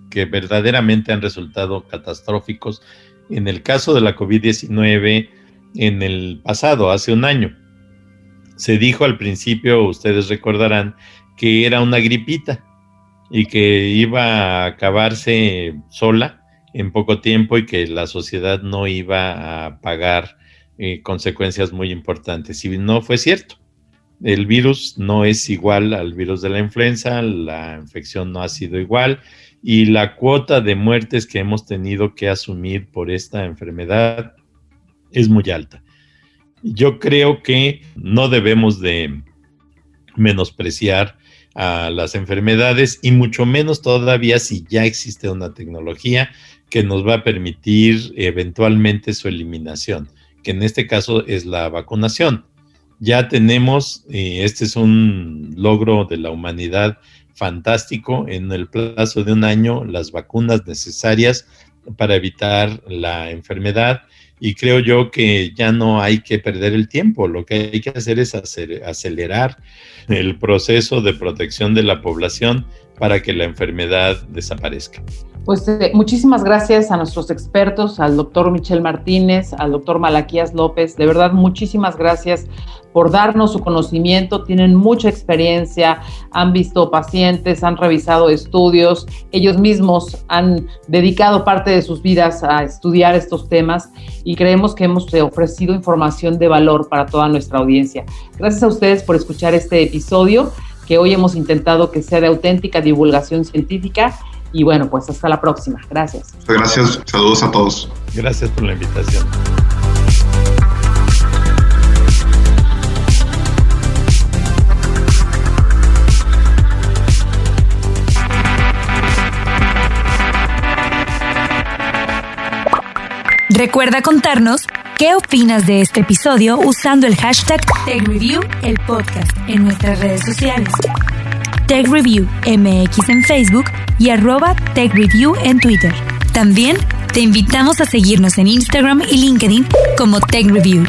[0.09, 2.81] que verdaderamente han resultado catastróficos
[3.29, 5.29] en el caso de la COVID-19
[5.75, 7.53] en el pasado, hace un año.
[8.55, 10.95] Se dijo al principio, ustedes recordarán,
[11.35, 12.63] que era una gripita
[13.29, 16.44] y que iba a acabarse sola
[16.75, 20.37] en poco tiempo y que la sociedad no iba a pagar
[20.77, 22.65] eh, consecuencias muy importantes.
[22.65, 23.55] Y no fue cierto.
[24.21, 28.77] El virus no es igual al virus de la influenza, la infección no ha sido
[28.77, 29.21] igual
[29.63, 34.33] y la cuota de muertes que hemos tenido que asumir por esta enfermedad
[35.11, 35.81] es muy alta.
[36.61, 39.21] Yo creo que no debemos de
[40.17, 41.17] menospreciar
[41.55, 46.29] a las enfermedades y mucho menos todavía si ya existe una tecnología
[46.69, 50.09] que nos va a permitir eventualmente su eliminación,
[50.43, 52.45] que en este caso es la vacunación.
[52.99, 56.97] Ya tenemos, eh, este es un logro de la humanidad
[57.33, 61.45] fantástico en el plazo de un año las vacunas necesarias
[61.97, 64.03] para evitar la enfermedad
[64.39, 67.91] y creo yo que ya no hay que perder el tiempo, lo que hay que
[67.91, 69.57] hacer es acelerar
[70.09, 72.65] el proceso de protección de la población
[72.99, 75.01] para que la enfermedad desaparezca.
[75.45, 80.95] Pues eh, muchísimas gracias a nuestros expertos, al doctor Michel Martínez, al doctor Malaquías López.
[80.95, 82.47] De verdad, muchísimas gracias
[82.91, 84.43] por darnos su conocimiento.
[84.43, 91.83] Tienen mucha experiencia, han visto pacientes, han revisado estudios, ellos mismos han dedicado parte de
[91.83, 93.91] sus vidas a estudiar estos temas
[94.23, 98.03] y creemos que hemos ofrecido información de valor para toda nuestra audiencia.
[98.39, 100.51] Gracias a ustedes por escuchar este episodio
[100.87, 104.17] que hoy hemos intentado que sea de auténtica divulgación científica.
[104.55, 105.81] Y bueno, pues hasta la próxima.
[105.89, 106.33] Gracias.
[106.47, 107.01] Gracias.
[107.03, 107.91] Saludos a todos.
[108.13, 109.27] Gracias por la invitación.
[123.49, 124.61] Recuerda contarnos
[124.97, 130.71] qué opinas de este episodio usando el hashtag TechReview, el podcast, en nuestras redes sociales.
[131.67, 133.65] TechReview MX en Facebook
[133.99, 135.93] y arroba TechReview en Twitter.
[136.33, 136.77] También
[137.13, 139.65] te invitamos a seguirnos en Instagram y LinkedIn
[139.97, 140.83] como TechReview.